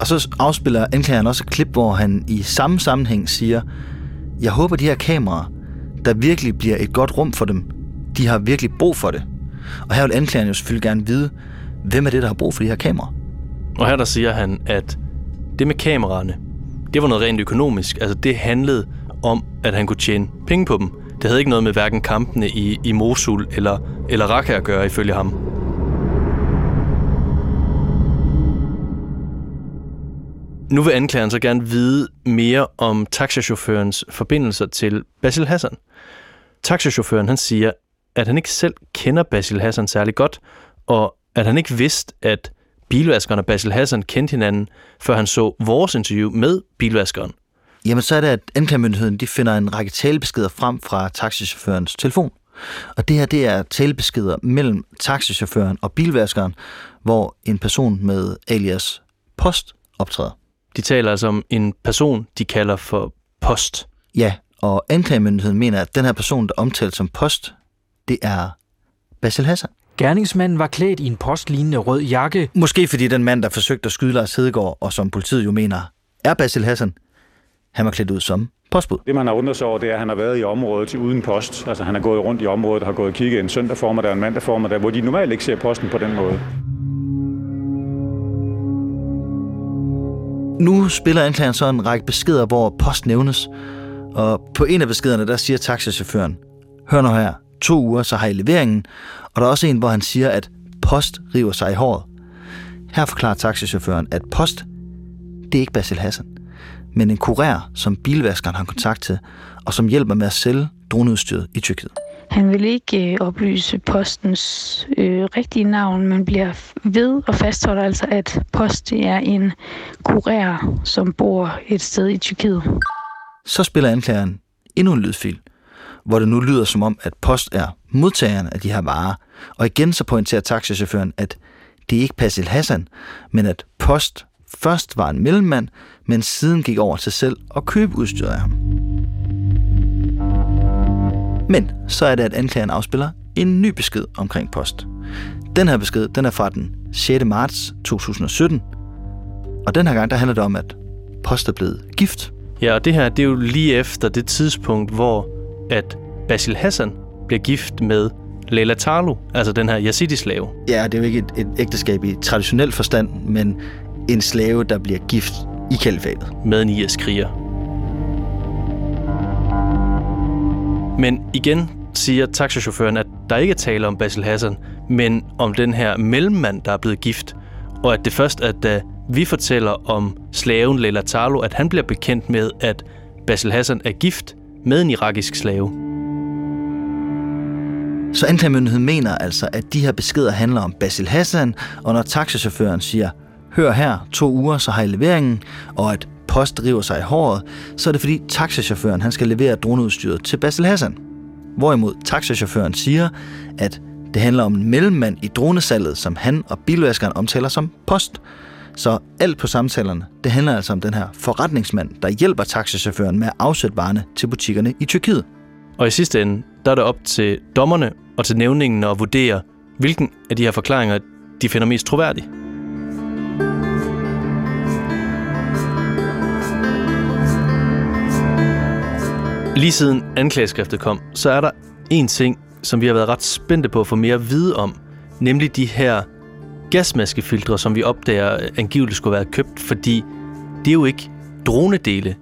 Og 0.00 0.06
så 0.06 0.28
afspiller 0.38 0.86
anklageren 0.92 1.26
også 1.26 1.44
et 1.44 1.50
klip, 1.50 1.68
hvor 1.68 1.92
han 1.92 2.24
i 2.28 2.42
samme 2.42 2.80
sammenhæng 2.80 3.28
siger, 3.28 3.60
jeg 4.40 4.52
håber, 4.52 4.76
de 4.76 4.84
her 4.84 4.94
kameraer, 4.94 5.52
der 6.04 6.14
virkelig 6.14 6.58
bliver 6.58 6.76
et 6.80 6.92
godt 6.92 7.18
rum 7.18 7.32
for 7.32 7.44
dem, 7.44 7.64
de 8.16 8.26
har 8.26 8.38
virkelig 8.38 8.70
brug 8.78 8.96
for 8.96 9.10
det. 9.10 9.22
Og 9.88 9.94
her 9.94 10.06
vil 10.06 10.14
anklageren 10.14 10.48
jo 10.48 10.54
selvfølgelig 10.54 10.82
gerne 10.82 11.06
vide, 11.06 11.30
hvem 11.84 12.06
er 12.06 12.10
det, 12.10 12.22
der 12.22 12.28
har 12.28 12.34
brug 12.34 12.54
for 12.54 12.62
de 12.62 12.68
her 12.68 12.76
kameraer? 12.76 13.14
Og 13.78 13.86
her 13.86 13.96
der 13.96 14.04
siger 14.04 14.32
han, 14.32 14.60
at 14.66 14.98
det 15.58 15.66
med 15.66 15.74
kameraerne, 15.74 16.36
det 16.94 17.02
var 17.02 17.08
noget 17.08 17.24
rent 17.24 17.40
økonomisk. 17.40 17.98
Altså 18.00 18.14
det 18.14 18.36
handlede 18.36 18.86
om, 19.22 19.44
at 19.64 19.74
han 19.74 19.86
kunne 19.86 19.96
tjene 19.96 20.28
penge 20.46 20.66
på 20.66 20.76
dem. 20.80 20.90
Det 21.22 21.24
havde 21.24 21.38
ikke 21.38 21.50
noget 21.50 21.64
med 21.64 21.72
hverken 21.72 22.00
kampene 22.00 22.48
i, 22.48 22.78
i 22.84 22.92
Mosul 22.92 23.48
eller, 23.52 23.78
eller 24.08 24.26
Raqqa 24.26 24.52
at 24.52 24.64
gøre, 24.64 24.86
ifølge 24.86 25.14
ham. 25.14 25.26
Nu 30.70 30.82
vil 30.82 30.92
anklageren 30.92 31.30
så 31.30 31.38
gerne 31.38 31.68
vide 31.68 32.08
mere 32.26 32.66
om 32.78 33.06
taxachaufførens 33.10 34.04
forbindelser 34.08 34.66
til 34.66 35.04
Basil 35.22 35.46
Hassan. 35.46 35.76
Taxachaufføren 36.62 37.28
han 37.28 37.36
siger, 37.36 37.72
at 38.14 38.26
han 38.26 38.36
ikke 38.36 38.50
selv 38.50 38.74
kender 38.94 39.22
Basil 39.22 39.60
Hassan 39.60 39.88
særlig 39.88 40.14
godt, 40.14 40.40
og 40.86 41.14
at 41.34 41.46
han 41.46 41.58
ikke 41.58 41.74
vidste, 41.74 42.14
at 42.22 42.52
bilvaskeren 42.88 43.38
og 43.38 43.46
Basil 43.46 43.72
Hassan 43.72 44.02
kendte 44.02 44.30
hinanden, 44.30 44.68
før 45.00 45.16
han 45.16 45.26
så 45.26 45.54
vores 45.64 45.94
interview 45.94 46.30
med 46.30 46.60
bilvaskeren. 46.78 47.32
Jamen 47.86 48.02
så 48.02 48.14
er 48.14 48.20
det, 48.20 48.28
at 48.28 48.40
anklagemyndigheden 48.54 49.16
de 49.16 49.26
finder 49.26 49.56
en 49.56 49.74
række 49.74 49.90
talebeskeder 49.90 50.48
frem 50.48 50.80
fra 50.80 51.08
taxichaufførens 51.08 51.94
telefon. 51.96 52.30
Og 52.96 53.08
det 53.08 53.16
her, 53.16 53.26
det 53.26 53.46
er 53.46 53.62
talebeskeder 53.62 54.36
mellem 54.42 54.84
taxichaufføren 55.00 55.78
og 55.82 55.92
bilvaskeren, 55.92 56.54
hvor 57.02 57.36
en 57.44 57.58
person 57.58 57.98
med 58.02 58.36
alias 58.48 59.02
Post 59.36 59.74
optræder. 59.98 60.38
De 60.76 60.82
taler 60.82 61.10
altså 61.10 61.26
om 61.26 61.44
en 61.50 61.74
person, 61.84 62.26
de 62.38 62.44
kalder 62.44 62.76
for 62.76 63.14
Post. 63.40 63.88
Ja, 64.14 64.34
og 64.62 64.84
anklagemyndigheden 64.88 65.58
mener, 65.58 65.80
at 65.80 65.94
den 65.94 66.04
her 66.04 66.12
person, 66.12 66.46
der 66.46 66.54
omtales 66.56 66.94
som 66.94 67.08
Post, 67.08 67.54
det 68.08 68.18
er 68.22 68.50
Basil 69.20 69.44
Hassan. 69.44 69.70
Gerningsmanden 69.96 70.58
var 70.58 70.66
klædt 70.66 71.00
i 71.00 71.06
en 71.06 71.16
postlignende 71.16 71.78
rød 71.78 72.00
jakke. 72.00 72.50
Måske 72.54 72.88
fordi 72.88 73.08
den 73.08 73.24
mand, 73.24 73.42
der 73.42 73.48
forsøgte 73.48 73.86
at 73.86 73.92
skyde 73.92 74.12
Lars 74.12 74.34
Hedegaard, 74.34 74.78
og 74.80 74.92
som 74.92 75.10
politiet 75.10 75.44
jo 75.44 75.50
mener, 75.50 75.80
er 76.24 76.34
Basil 76.34 76.64
Hassan, 76.64 76.94
han 77.76 77.84
var 77.84 77.90
klædt 77.90 78.10
ud 78.10 78.20
som 78.20 78.48
postbud. 78.70 78.98
Det, 79.06 79.14
man 79.14 79.26
har 79.26 79.34
undret 79.34 79.56
sig 79.56 79.66
over, 79.66 79.78
det 79.78 79.88
er, 79.88 79.92
at 79.92 79.98
han 79.98 80.08
har 80.08 80.16
været 80.16 80.40
i 80.40 80.44
området 80.44 80.94
uden 80.94 81.22
post. 81.22 81.68
Altså, 81.68 81.84
han 81.84 81.94
har 81.94 82.02
gået 82.02 82.24
rundt 82.24 82.42
i 82.42 82.46
området 82.46 82.82
og 82.82 82.86
har 82.86 82.92
gået 82.92 83.08
og 83.08 83.14
kigget 83.14 83.40
en 83.40 83.48
søndag 83.48 83.76
formiddag 83.76 84.10
og 84.10 84.14
en 84.14 84.20
mandag 84.20 84.42
formiddag, 84.42 84.78
hvor 84.78 84.90
de 84.90 85.00
normalt 85.00 85.32
ikke 85.32 85.44
ser 85.44 85.56
posten 85.56 85.88
på 85.88 85.98
den 85.98 86.14
måde. 86.14 86.40
Nu 90.60 90.88
spiller 90.88 91.22
anklageren 91.22 91.54
så 91.54 91.68
en 91.68 91.86
række 91.86 92.06
beskeder, 92.06 92.46
hvor 92.46 92.74
post 92.78 93.06
nævnes. 93.06 93.48
Og 94.14 94.40
på 94.54 94.64
en 94.64 94.82
af 94.82 94.88
beskederne, 94.88 95.26
der 95.26 95.36
siger 95.36 95.58
taxachaufføren, 95.58 96.36
hør 96.90 97.02
nu 97.02 97.08
her, 97.08 97.32
to 97.62 97.80
uger, 97.80 98.02
så 98.02 98.16
har 98.16 98.26
I 98.26 98.32
leveringen. 98.32 98.84
Og 99.24 99.40
der 99.40 99.46
er 99.46 99.50
også 99.50 99.66
en, 99.66 99.78
hvor 99.78 99.88
han 99.88 100.00
siger, 100.00 100.28
at 100.28 100.50
post 100.82 101.18
river 101.34 101.52
sig 101.52 101.72
i 101.72 101.74
håret. 101.74 102.02
Her 102.92 103.04
forklarer 103.04 103.34
taxichaufføren, 103.34 104.06
at 104.10 104.22
post, 104.30 104.64
det 105.52 105.58
er 105.58 105.60
ikke 105.60 105.72
Basil 105.72 105.98
Hassan, 105.98 106.35
men 106.96 107.10
en 107.10 107.18
kurér, 107.18 107.70
som 107.74 107.96
bilvaskeren 107.96 108.56
har 108.56 108.64
kontakt 108.64 109.02
til, 109.02 109.18
og 109.64 109.74
som 109.74 109.88
hjælper 109.88 110.14
med 110.14 110.26
at 110.26 110.32
sælge 110.32 110.68
droneudstyret 110.90 111.46
i 111.54 111.60
Tyrkiet. 111.60 111.92
Han 112.30 112.50
vil 112.50 112.64
ikke 112.64 113.12
øh, 113.12 113.16
oplyse 113.20 113.78
postens 113.78 114.86
øh, 114.98 115.24
rigtige 115.36 115.64
navn, 115.64 116.08
men 116.08 116.24
bliver 116.24 116.52
ved 116.84 117.22
og 117.26 117.34
fastholder 117.34 117.82
altså, 117.82 118.06
at 118.08 118.42
post 118.52 118.92
er 118.92 119.18
en 119.18 119.52
kurér, 120.08 120.80
som 120.84 121.12
bor 121.12 121.58
et 121.68 121.80
sted 121.80 122.08
i 122.08 122.18
Tyrkiet. 122.18 122.62
Så 123.46 123.64
spiller 123.64 123.90
anklageren 123.90 124.40
endnu 124.76 124.92
en 124.92 125.00
lydfil, 125.00 125.38
hvor 126.04 126.18
det 126.18 126.28
nu 126.28 126.40
lyder 126.40 126.64
som 126.64 126.82
om, 126.82 126.98
at 127.02 127.14
post 127.20 127.54
er 127.54 127.76
modtageren 127.90 128.46
af 128.46 128.60
de 128.60 128.72
her 128.72 128.80
varer. 128.82 129.14
Og 129.56 129.66
igen 129.66 129.92
så 129.92 130.04
pointerer 130.04 130.40
taxichaufføren, 130.40 131.12
at 131.16 131.38
det 131.90 131.98
er 131.98 132.02
ikke 132.02 132.14
Basil 132.14 132.48
Hassan, 132.48 132.88
men 133.30 133.46
at 133.46 133.64
post 133.78 134.26
først 134.60 134.96
var 134.96 135.10
en 135.10 135.22
mellemmand, 135.22 135.68
men 136.06 136.22
siden 136.22 136.62
gik 136.62 136.78
over 136.78 136.96
til 136.96 137.12
selv 137.12 137.36
at 137.56 137.64
købe 137.64 137.98
udstyret 137.98 138.30
af 138.30 138.40
ham. 138.40 138.50
Men 141.48 141.70
så 141.88 142.06
er 142.06 142.14
det, 142.14 142.22
at 142.22 142.34
anklageren 142.34 142.70
afspiller 142.70 143.10
en 143.36 143.62
ny 143.62 143.68
besked 143.68 144.04
omkring 144.16 144.50
post. 144.50 144.86
Den 145.56 145.68
her 145.68 145.76
besked, 145.76 146.08
den 146.08 146.24
er 146.24 146.30
fra 146.30 146.48
den 146.48 146.74
6. 146.92 147.24
marts 147.24 147.74
2017, 147.84 148.60
og 149.66 149.74
den 149.74 149.86
her 149.86 149.94
gang, 149.94 150.10
der 150.10 150.16
handler 150.16 150.34
det 150.34 150.44
om, 150.44 150.56
at 150.56 150.76
post 151.24 151.48
er 151.48 151.52
blevet 151.52 151.84
gift. 151.96 152.32
Ja, 152.62 152.74
og 152.74 152.84
det 152.84 152.94
her, 152.94 153.08
det 153.08 153.18
er 153.18 153.26
jo 153.26 153.34
lige 153.34 153.74
efter 153.74 154.08
det 154.08 154.26
tidspunkt, 154.26 154.94
hvor 154.94 155.28
at 155.70 155.98
Basil 156.28 156.56
Hassan 156.56 156.92
bliver 157.28 157.40
gift 157.42 157.80
med 157.80 158.10
Leila 158.48 158.74
Tarlo, 158.74 159.16
altså 159.34 159.52
den 159.52 159.68
her 159.68 159.80
yazidi-slave. 159.80 160.48
Ja, 160.68 160.84
det 160.84 160.94
er 160.94 160.98
jo 160.98 161.04
ikke 161.04 161.18
et, 161.18 161.32
et 161.36 161.46
ægteskab 161.58 162.04
i 162.04 162.14
traditionel 162.22 162.72
forstand, 162.72 163.08
men 163.26 163.60
en 164.08 164.20
slave, 164.20 164.64
der 164.64 164.78
bliver 164.78 164.98
gift 164.98 165.32
i 165.70 165.74
kalifatet. 165.82 166.32
Med 166.44 166.62
en 166.62 166.68
IS-kriger. 166.68 167.28
Men 170.98 171.20
igen 171.34 171.70
siger 171.94 172.26
taxachaufføren, 172.26 172.96
at 172.96 173.06
der 173.30 173.36
ikke 173.36 173.50
er 173.50 173.56
tale 173.56 173.86
om 173.86 173.96
Basil 173.96 174.24
Hassan, 174.24 174.56
men 174.90 175.24
om 175.38 175.54
den 175.54 175.74
her 175.74 175.96
mellemmand, 175.96 176.62
der 176.62 176.72
er 176.72 176.76
blevet 176.76 177.00
gift. 177.00 177.36
Og 177.84 177.94
at 177.94 178.04
det 178.04 178.12
først 178.12 178.40
er, 178.40 178.52
da 178.52 178.80
vi 179.08 179.24
fortæller 179.24 179.90
om 179.90 180.16
slaven 180.32 180.78
Leila 180.78 181.00
Tarlo, 181.00 181.38
at 181.38 181.54
han 181.54 181.68
bliver 181.68 181.82
bekendt 181.82 182.30
med, 182.30 182.50
at 182.60 182.84
Basil 183.26 183.52
Hassan 183.52 183.80
er 183.84 183.92
gift 183.92 184.36
med 184.64 184.82
en 184.82 184.90
irakisk 184.90 185.34
slave. 185.34 185.70
Så 188.12 188.26
anklagemyndigheden 188.26 188.86
mener 188.86 189.14
altså, 189.14 189.48
at 189.52 189.64
de 189.72 189.80
her 189.80 189.92
beskeder 189.92 190.30
handler 190.30 190.60
om 190.60 190.74
Basil 190.80 191.08
Hassan, 191.08 191.54
og 191.84 191.94
når 191.94 192.02
taxachaufføren 192.02 192.80
siger, 192.80 193.10
hør 193.56 193.72
her, 193.72 194.08
to 194.12 194.30
uger, 194.30 194.58
så 194.58 194.70
har 194.70 194.82
I 194.82 194.86
leveringen, 194.86 195.42
og 195.76 195.92
at 195.92 196.08
post 196.28 196.58
driver 196.58 196.80
sig 196.80 196.98
i 196.98 197.02
håret, 197.02 197.42
så 197.76 197.90
er 197.90 197.92
det 197.92 198.00
fordi 198.00 198.22
taxachaufføren 198.28 199.02
han 199.02 199.12
skal 199.12 199.28
levere 199.28 199.54
droneudstyret 199.54 200.24
til 200.24 200.36
Basil 200.36 200.66
Hassan. 200.66 200.98
Hvorimod 201.56 201.94
taxachaufføren 202.04 202.74
siger, 202.74 203.08
at 203.58 203.80
det 204.14 204.22
handler 204.22 204.44
om 204.44 204.54
en 204.54 204.70
mellemmand 204.70 205.16
i 205.22 205.28
dronesalget, 205.28 205.98
som 205.98 206.16
han 206.16 206.44
og 206.48 206.58
bilvaskeren 206.58 207.12
omtaler 207.16 207.48
som 207.48 207.70
post. 207.86 208.20
Så 208.76 208.98
alt 209.20 209.38
på 209.38 209.46
samtalerne, 209.46 210.06
det 210.24 210.32
handler 210.32 210.56
altså 210.56 210.72
om 210.72 210.80
den 210.80 210.94
her 210.94 211.06
forretningsmand, 211.12 211.90
der 212.02 212.08
hjælper 212.08 212.44
taxachaufføren 212.44 213.18
med 213.18 213.26
at 213.26 213.32
afsætte 213.38 213.76
varerne 213.76 214.04
til 214.16 214.26
butikkerne 214.26 214.74
i 214.80 214.84
Tyrkiet. 214.84 215.24
Og 215.78 215.86
i 215.86 215.90
sidste 215.90 216.22
ende, 216.22 216.42
der 216.64 216.70
er 216.70 216.74
det 216.74 216.84
op 216.84 216.96
til 217.04 217.38
dommerne 217.56 217.92
og 218.18 218.24
til 218.24 218.36
nævningen 218.36 218.84
at 218.84 218.98
vurdere, 218.98 219.40
hvilken 219.78 220.10
af 220.30 220.36
de 220.36 220.42
her 220.42 220.50
forklaringer, 220.50 220.98
de 221.42 221.48
finder 221.48 221.66
mest 221.66 221.86
troværdig. 221.86 222.28
Lige 229.56 229.72
siden 229.72 230.04
anklageskriftet 230.16 230.80
kom, 230.80 231.00
så 231.14 231.30
er 231.30 231.40
der 231.40 231.50
en 231.90 232.08
ting, 232.08 232.38
som 232.62 232.80
vi 232.80 232.86
har 232.86 232.94
været 232.94 233.08
ret 233.08 233.22
spændte 233.22 233.68
på 233.68 233.80
at 233.80 233.86
få 233.86 233.96
mere 233.96 234.14
at 234.14 234.30
vide 234.30 234.56
om, 234.56 234.76
nemlig 235.20 235.56
de 235.56 235.66
her 235.66 236.02
gasmaskefiltre, 236.70 237.58
som 237.58 237.74
vi 237.74 237.82
opdager 237.82 238.48
angiveligt 238.58 238.96
skulle 238.96 239.16
være 239.16 239.24
købt, 239.24 239.60
fordi 239.60 240.04
det 240.64 240.68
er 240.68 240.72
jo 240.72 240.84
ikke 240.84 241.10
dronedele. 241.46 242.16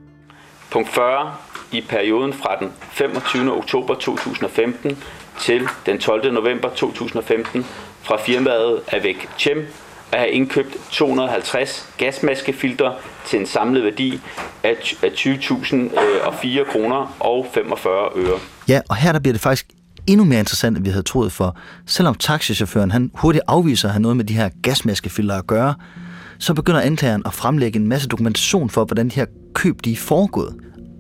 Punkt 0.70 0.88
40. 0.88 1.34
I 1.72 1.80
perioden 1.80 2.32
fra 2.32 2.56
den 2.60 2.72
25. 2.92 3.52
oktober 3.52 3.94
2015 3.94 4.98
til 5.40 5.68
den 5.86 5.98
12. 5.98 6.32
november 6.32 6.68
2015 6.68 7.66
fra 8.02 8.16
firmaet 8.16 8.80
Avec 8.92 9.16
Chem 9.38 9.66
at 10.14 10.20
have 10.20 10.30
indkøbt 10.30 10.76
250 10.90 11.88
gasmaskefiltre 11.98 12.94
til 13.26 13.40
en 13.40 13.46
samlet 13.46 13.84
værdi 13.84 14.20
af 14.62 14.74
20.004 15.02 16.58
øh, 16.58 16.66
kroner 16.72 17.16
og 17.20 17.46
45 17.54 18.08
øre. 18.16 18.38
Ja, 18.68 18.80
og 18.88 18.96
her 18.96 19.12
der 19.12 19.18
bliver 19.18 19.32
det 19.32 19.40
faktisk 19.40 19.66
endnu 20.06 20.24
mere 20.24 20.38
interessant, 20.38 20.76
end 20.76 20.84
vi 20.84 20.90
havde 20.90 21.02
troet, 21.02 21.32
for 21.32 21.56
selvom 21.86 22.14
taxichaufføren 22.14 22.90
han 22.90 23.10
hurtigt 23.14 23.44
afviser 23.46 23.88
at 23.88 23.92
have 23.92 24.02
noget 24.02 24.16
med 24.16 24.24
de 24.24 24.34
her 24.34 24.48
gasmaskefiltre 24.62 25.38
at 25.38 25.46
gøre, 25.46 25.74
så 26.38 26.54
begynder 26.54 26.80
anklageren 26.80 27.22
at 27.26 27.34
fremlægge 27.34 27.78
en 27.78 27.88
masse 27.88 28.08
dokumentation 28.08 28.70
for, 28.70 28.84
hvordan 28.84 29.08
de 29.08 29.14
her 29.14 29.26
køb 29.54 29.84
de 29.84 29.92
er 29.92 29.96
foregået. 29.96 30.54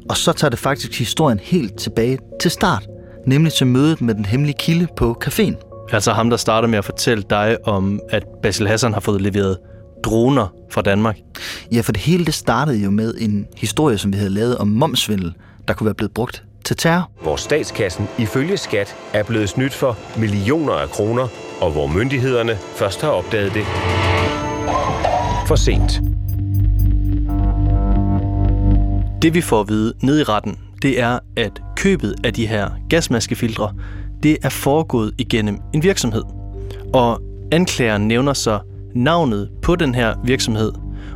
Og 0.08 0.16
så 0.16 0.32
tager 0.32 0.50
det 0.50 0.58
faktisk 0.58 0.98
historien 0.98 1.38
helt 1.38 1.78
tilbage 1.78 2.18
til 2.40 2.50
start, 2.50 2.86
nemlig 3.26 3.52
til 3.52 3.66
mødet 3.66 4.00
med 4.00 4.14
den 4.14 4.24
hemmelige 4.24 4.56
kilde 4.58 4.86
på 4.96 5.16
caféen. 5.24 5.73
Altså 5.92 6.12
ham, 6.12 6.30
der 6.30 6.36
starter 6.36 6.68
med 6.68 6.78
at 6.78 6.84
fortælle 6.84 7.24
dig 7.30 7.56
om, 7.64 8.00
at 8.10 8.24
Basil 8.42 8.68
Hassan 8.68 8.92
har 8.92 9.00
fået 9.00 9.20
leveret 9.20 9.58
droner 10.04 10.54
fra 10.70 10.82
Danmark. 10.82 11.18
Ja, 11.72 11.80
for 11.80 11.92
det 11.92 12.00
hele 12.00 12.24
det 12.24 12.34
startede 12.34 12.78
jo 12.78 12.90
med 12.90 13.14
en 13.20 13.46
historie, 13.56 13.98
som 13.98 14.12
vi 14.12 14.16
havde 14.18 14.30
lavet 14.30 14.58
om 14.58 14.68
momsvindel, 14.68 15.34
der 15.68 15.74
kunne 15.74 15.84
være 15.84 15.94
blevet 15.94 16.14
brugt 16.14 16.44
til 16.64 16.76
terror. 16.76 17.10
Hvor 17.22 17.36
statskassen 17.36 18.08
ifølge 18.18 18.56
skat 18.56 18.96
er 19.12 19.22
blevet 19.22 19.48
snydt 19.48 19.74
for 19.74 19.98
millioner 20.16 20.72
af 20.72 20.88
kroner, 20.88 21.28
og 21.60 21.70
hvor 21.70 21.86
myndighederne 21.86 22.56
først 22.56 23.00
har 23.00 23.08
opdaget 23.08 23.54
det 23.54 23.64
for 25.46 25.56
sent. 25.56 26.00
Det 29.22 29.34
vi 29.34 29.40
får 29.40 29.60
at 29.60 29.68
vide 29.68 29.94
ned 30.02 30.20
i 30.20 30.22
retten, 30.22 30.58
det 30.82 31.00
er, 31.00 31.18
at 31.36 31.62
købet 31.76 32.14
af 32.24 32.34
de 32.34 32.46
her 32.46 32.70
gasmaskefiltre, 32.90 33.72
det 34.24 34.38
er 34.42 34.48
foregået 34.48 35.14
igennem 35.18 35.58
en 35.74 35.82
virksomhed. 35.82 36.22
Og 36.94 37.20
anklageren 37.52 38.08
nævner 38.08 38.32
så 38.32 38.58
navnet 38.94 39.50
på 39.62 39.76
den 39.76 39.94
her 39.94 40.14
virksomhed, 40.24 40.72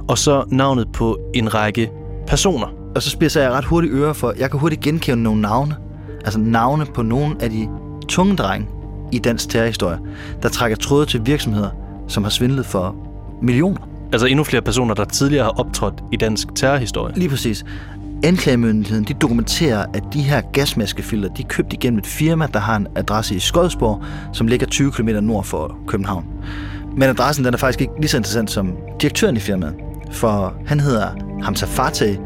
og 0.09 0.19
så 0.19 0.45
navnet 0.49 0.89
på 0.93 1.19
en 1.35 1.55
række 1.55 1.91
personer. 2.27 2.67
Og 2.95 3.03
så 3.03 3.11
spidser 3.11 3.43
jeg 3.43 3.51
ret 3.51 3.65
hurtigt 3.65 3.95
øre 3.95 4.15
for, 4.15 4.35
jeg 4.39 4.51
kan 4.51 4.61
hurtigt 4.61 4.83
genkende 4.83 5.23
nogle 5.23 5.41
navne. 5.41 5.77
Altså 6.25 6.39
navne 6.39 6.87
på 6.95 7.03
nogle 7.03 7.37
af 7.41 7.51
de 7.51 7.69
tunge 8.09 8.37
drenge 8.37 8.69
i 9.13 9.19
dansk 9.19 9.49
terrorhistorie, 9.49 9.99
der 10.43 10.49
trækker 10.49 10.77
tråde 10.77 11.07
til 11.07 11.27
virksomheder, 11.27 11.71
som 12.09 12.23
har 12.23 12.31
svindlet 12.31 12.67
for 12.67 12.97
millioner. 13.43 13.81
Altså 14.13 14.27
endnu 14.27 14.45
flere 14.45 14.63
personer, 14.63 14.95
der 14.95 15.05
tidligere 15.05 15.45
har 15.45 15.51
optrådt 15.51 15.95
i 16.13 16.17
dansk 16.17 16.49
terrorhistorie. 16.55 17.15
Lige 17.17 17.29
præcis. 17.29 17.65
Anklagemyndigheden 18.25 19.05
de 19.05 19.15
dokumenterer, 19.15 19.87
at 19.95 20.03
de 20.13 20.23
her 20.23 20.41
gasmaskefilter 20.53 21.29
de 21.29 21.43
er 21.43 21.47
købt 21.47 21.73
igennem 21.73 21.99
et 21.99 22.07
firma, 22.07 22.47
der 22.53 22.61
har 22.61 22.77
en 22.77 22.87
adresse 22.97 23.35
i 23.35 23.39
Skodsborg, 23.39 24.03
som 24.33 24.47
ligger 24.47 24.67
20 24.67 24.93
km 24.93 25.09
nord 25.09 25.45
for 25.45 25.79
København. 25.87 26.25
Men 26.97 27.03
adressen 27.03 27.45
den 27.45 27.55
er 27.55 27.59
faktisk 27.59 27.81
ikke 27.81 27.93
lige 27.99 28.09
så 28.09 28.17
interessant 28.17 28.51
som 28.51 28.77
direktøren 29.01 29.37
i 29.37 29.41
firmaet, 29.41 29.75
for 30.13 30.55
han 30.67 30.81
hedder 30.81 31.09
Hamza 31.43 31.67
Fateh, 31.67 32.19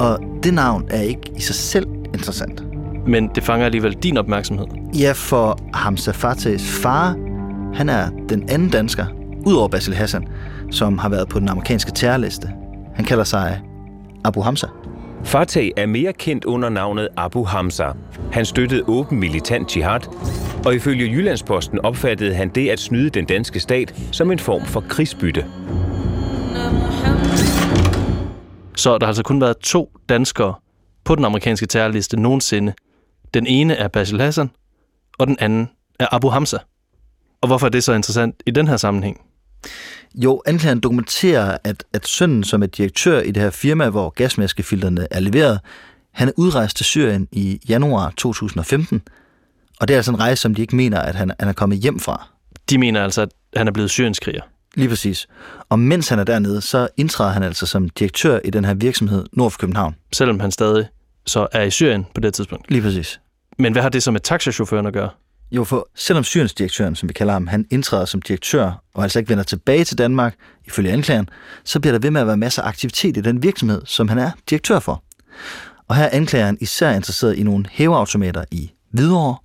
og 0.00 0.18
det 0.42 0.54
navn 0.54 0.84
er 0.90 1.00
ikke 1.00 1.32
i 1.36 1.40
sig 1.40 1.54
selv 1.54 1.86
interessant. 2.14 2.62
Men 3.06 3.28
det 3.34 3.42
fanger 3.42 3.66
alligevel 3.66 3.92
din 3.92 4.16
opmærksomhed. 4.16 4.66
Ja, 4.98 5.12
for 5.12 5.58
Hamza 5.74 6.10
Fatehs 6.10 6.70
far, 6.82 7.16
han 7.74 7.88
er 7.88 8.10
den 8.28 8.48
anden 8.48 8.68
dansker, 8.68 9.06
udover 9.46 9.68
Basil 9.68 9.94
Hassan, 9.94 10.26
som 10.70 10.98
har 10.98 11.08
været 11.08 11.28
på 11.28 11.38
den 11.38 11.48
amerikanske 11.48 11.92
terrorliste. 11.92 12.50
Han 12.94 13.04
kalder 13.04 13.24
sig 13.24 13.60
Abu 14.24 14.40
Hamza. 14.40 14.66
Fateh 15.24 15.70
er 15.76 15.86
mere 15.86 16.12
kendt 16.12 16.44
under 16.44 16.68
navnet 16.68 17.08
Abu 17.16 17.44
Hamza. 17.44 17.92
Han 18.32 18.44
støttede 18.44 18.82
åben 18.86 19.20
militant 19.20 19.76
jihad, 19.76 20.00
og 20.66 20.74
ifølge 20.74 21.10
Jyllandsposten 21.10 21.78
opfattede 21.78 22.34
han 22.34 22.48
det 22.48 22.68
at 22.68 22.80
snyde 22.80 23.10
den 23.10 23.24
danske 23.24 23.60
stat 23.60 23.94
som 24.12 24.30
en 24.30 24.38
form 24.38 24.64
for 24.64 24.84
krigsbytte. 24.88 25.46
Så 28.76 28.98
der 28.98 29.06
har 29.06 29.10
altså 29.10 29.22
kun 29.22 29.40
været 29.40 29.58
to 29.58 29.92
danskere 30.08 30.54
på 31.04 31.14
den 31.14 31.24
amerikanske 31.24 31.66
terrorliste 31.66 32.20
nogensinde. 32.20 32.72
Den 33.34 33.46
ene 33.46 33.74
er 33.74 33.88
Basil 33.88 34.20
Hassan, 34.20 34.50
og 35.18 35.26
den 35.26 35.36
anden 35.40 35.70
er 36.00 36.06
Abu 36.14 36.28
Hamza. 36.28 36.58
Og 37.40 37.46
hvorfor 37.46 37.66
er 37.66 37.70
det 37.70 37.84
så 37.84 37.92
interessant 37.92 38.42
i 38.46 38.50
den 38.50 38.68
her 38.68 38.76
sammenhæng? 38.76 39.20
Jo, 40.14 40.42
anklageren 40.46 40.80
dokumenterer, 40.80 41.58
at, 41.64 41.84
at 41.92 42.06
sønnen, 42.06 42.44
som 42.44 42.62
er 42.62 42.66
direktør 42.66 43.20
i 43.20 43.30
det 43.30 43.42
her 43.42 43.50
firma, 43.50 43.88
hvor 43.88 44.10
gasmaskefilterne 44.10 45.06
er 45.10 45.20
leveret, 45.20 45.60
han 46.12 46.28
er 46.28 46.32
udrejst 46.36 46.76
til 46.76 46.86
Syrien 46.86 47.28
i 47.32 47.60
januar 47.68 48.12
2015, 48.16 49.02
og 49.80 49.88
det 49.88 49.94
er 49.94 49.98
altså 49.98 50.10
en 50.10 50.20
rejse, 50.20 50.42
som 50.42 50.54
de 50.54 50.62
ikke 50.62 50.76
mener, 50.76 50.98
at 50.98 51.14
han, 51.14 51.32
han 51.40 51.48
er 51.48 51.52
kommet 51.52 51.78
hjem 51.78 52.00
fra. 52.00 52.28
De 52.70 52.78
mener 52.78 53.04
altså, 53.04 53.22
at 53.22 53.28
han 53.56 53.68
er 53.68 53.72
blevet 53.72 53.90
syrienskriger. 53.90 54.42
Lige 54.74 54.88
præcis. 54.88 55.28
Og 55.68 55.78
mens 55.78 56.08
han 56.08 56.18
er 56.18 56.24
dernede, 56.24 56.60
så 56.60 56.88
indtræder 56.96 57.30
han 57.30 57.42
altså 57.42 57.66
som 57.66 57.88
direktør 57.88 58.40
i 58.44 58.50
den 58.50 58.64
her 58.64 58.74
virksomhed 58.74 59.26
nord 59.32 59.50
for 59.50 59.58
København. 59.58 59.94
Selvom 60.12 60.40
han 60.40 60.50
stadig 60.50 60.88
så 61.26 61.46
er 61.52 61.62
i 61.62 61.70
Syrien 61.70 62.06
på 62.14 62.20
det 62.20 62.34
tidspunkt. 62.34 62.70
Lige 62.70 62.82
præcis. 62.82 63.20
Men 63.58 63.72
hvad 63.72 63.82
har 63.82 63.88
det 63.88 64.02
så 64.02 64.10
med 64.10 64.20
taxachaufføren 64.20 64.86
at 64.86 64.92
gøre? 64.92 65.10
Jo, 65.52 65.64
for 65.64 65.88
selvom 65.94 66.24
Syriensdirektøren, 66.24 66.96
som 66.96 67.08
vi 67.08 67.12
kalder 67.12 67.32
ham, 67.32 67.46
han 67.46 67.66
indtræder 67.70 68.04
som 68.04 68.22
direktør 68.22 68.82
og 68.94 69.02
altså 69.02 69.18
ikke 69.18 69.28
vender 69.28 69.44
tilbage 69.44 69.84
til 69.84 69.98
Danmark, 69.98 70.34
ifølge 70.64 70.92
anklageren, 70.92 71.28
så 71.64 71.80
bliver 71.80 71.92
der 71.92 71.98
ved 71.98 72.10
med 72.10 72.20
at 72.20 72.26
være 72.26 72.36
masser 72.36 72.62
af 72.62 72.68
aktivitet 72.68 73.16
i 73.16 73.20
den 73.20 73.42
virksomhed, 73.42 73.82
som 73.84 74.08
han 74.08 74.18
er 74.18 74.30
direktør 74.50 74.78
for. 74.78 75.02
Og 75.88 75.96
her 75.96 76.04
er 76.04 76.10
anklageren 76.12 76.58
især 76.60 76.90
interesseret 76.90 77.36
i 77.36 77.42
nogle 77.42 77.64
hæveautomater 77.70 78.44
i 78.50 78.72
Hvidovre, 78.90 79.36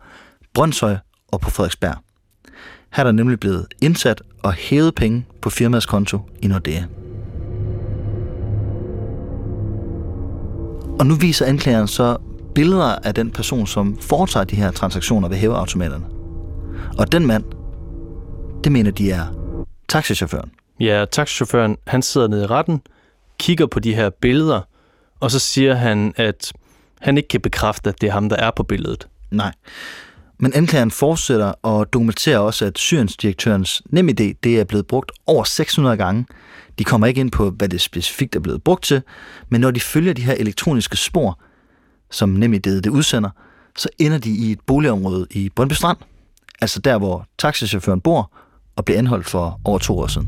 Brøndshøj 0.54 0.98
og 1.28 1.42
på 1.42 1.50
Frederiksberg. 1.50 1.96
Her 2.94 3.04
er 3.04 3.04
der 3.04 3.12
nemlig 3.12 3.40
blevet 3.40 3.68
indsat 3.82 4.22
og 4.44 4.54
hævet 4.54 4.96
penge 4.96 5.26
på 5.42 5.50
firmaets 5.50 5.86
konto 5.86 6.20
i 6.42 6.48
Nordea. 6.48 6.84
Og 11.00 11.06
nu 11.06 11.16
viser 11.16 11.46
anklageren 11.46 11.88
så 11.88 12.18
billeder 12.58 12.96
af 13.04 13.16
den 13.16 13.32
person, 13.32 13.68
som 13.68 13.98
foretager 14.02 14.44
de 14.44 14.56
her 14.56 14.72
transaktioner 14.72 15.28
ved 15.30 15.38
hæveautomaterne. 15.38 16.06
Og 16.98 17.12
den 17.12 17.26
mand, 17.26 17.44
det 18.64 18.72
mener 18.72 18.92
de 18.92 19.12
er 19.12 19.26
taxichaufføren. 19.88 20.52
Ja, 20.80 21.06
taxichaufføren, 21.12 21.78
han 21.88 22.02
sidder 22.02 22.28
nede 22.28 22.44
i 22.44 22.46
retten, 22.46 22.82
kigger 23.40 23.66
på 23.66 23.80
de 23.80 23.96
her 23.96 24.10
billeder, 24.10 24.62
og 25.20 25.32
så 25.32 25.40
siger 25.40 25.74
han, 25.74 26.14
at 26.16 26.54
han 27.02 27.18
ikke 27.18 27.30
kan 27.30 27.42
bekræfte, 27.42 27.90
at 27.90 28.02
det 28.02 28.08
er 28.08 28.14
ham, 28.14 28.30
der 28.30 28.36
er 28.36 28.52
på 28.52 28.64
billedet. 28.64 29.08
Nej. 29.32 29.52
Men 30.38 30.54
anklageren 30.54 30.92
fortsætter 30.92 31.54
og 31.62 31.94
dokumenterer 31.94 32.40
også, 32.40 32.66
at 32.66 32.78
Syriens-direktørens 32.78 33.82
NemID 33.90 34.34
det 34.44 34.60
er 34.60 34.64
blevet 34.64 34.88
brugt 34.88 35.12
over 35.26 35.44
600 35.44 35.98
gange. 35.98 36.26
De 36.80 36.84
kommer 36.84 37.08
ikke 37.08 37.22
ind 37.22 37.32
på, 37.32 37.50
hvad 37.50 37.70
det 37.70 37.82
specifikt 37.82 38.36
er 38.36 38.40
blevet 38.40 38.64
brugt 38.64 38.84
til, 38.84 39.02
men 39.50 39.62
når 39.62 39.72
de 39.72 39.80
følger 39.80 40.14
de 40.14 40.22
her 40.22 40.34
elektroniske 40.34 40.98
spor, 40.98 41.40
som 42.12 42.30
NemID 42.30 42.82
det 42.82 42.88
udsender, 42.88 43.30
så 43.78 43.90
ender 44.00 44.18
de 44.18 44.30
i 44.30 44.52
et 44.52 44.60
boligområde 44.66 45.28
i 45.32 45.50
Brøndby 45.56 45.74
Strand. 45.74 45.98
Altså 46.62 46.80
der, 46.80 46.98
hvor 46.98 47.26
taxichaufføren 47.38 48.02
bor 48.02 48.32
og 48.76 48.86
blev 48.86 48.98
anholdt 48.98 49.28
for 49.28 49.60
over 49.64 49.78
to 49.78 50.00
år 50.00 50.08
siden. 50.08 50.28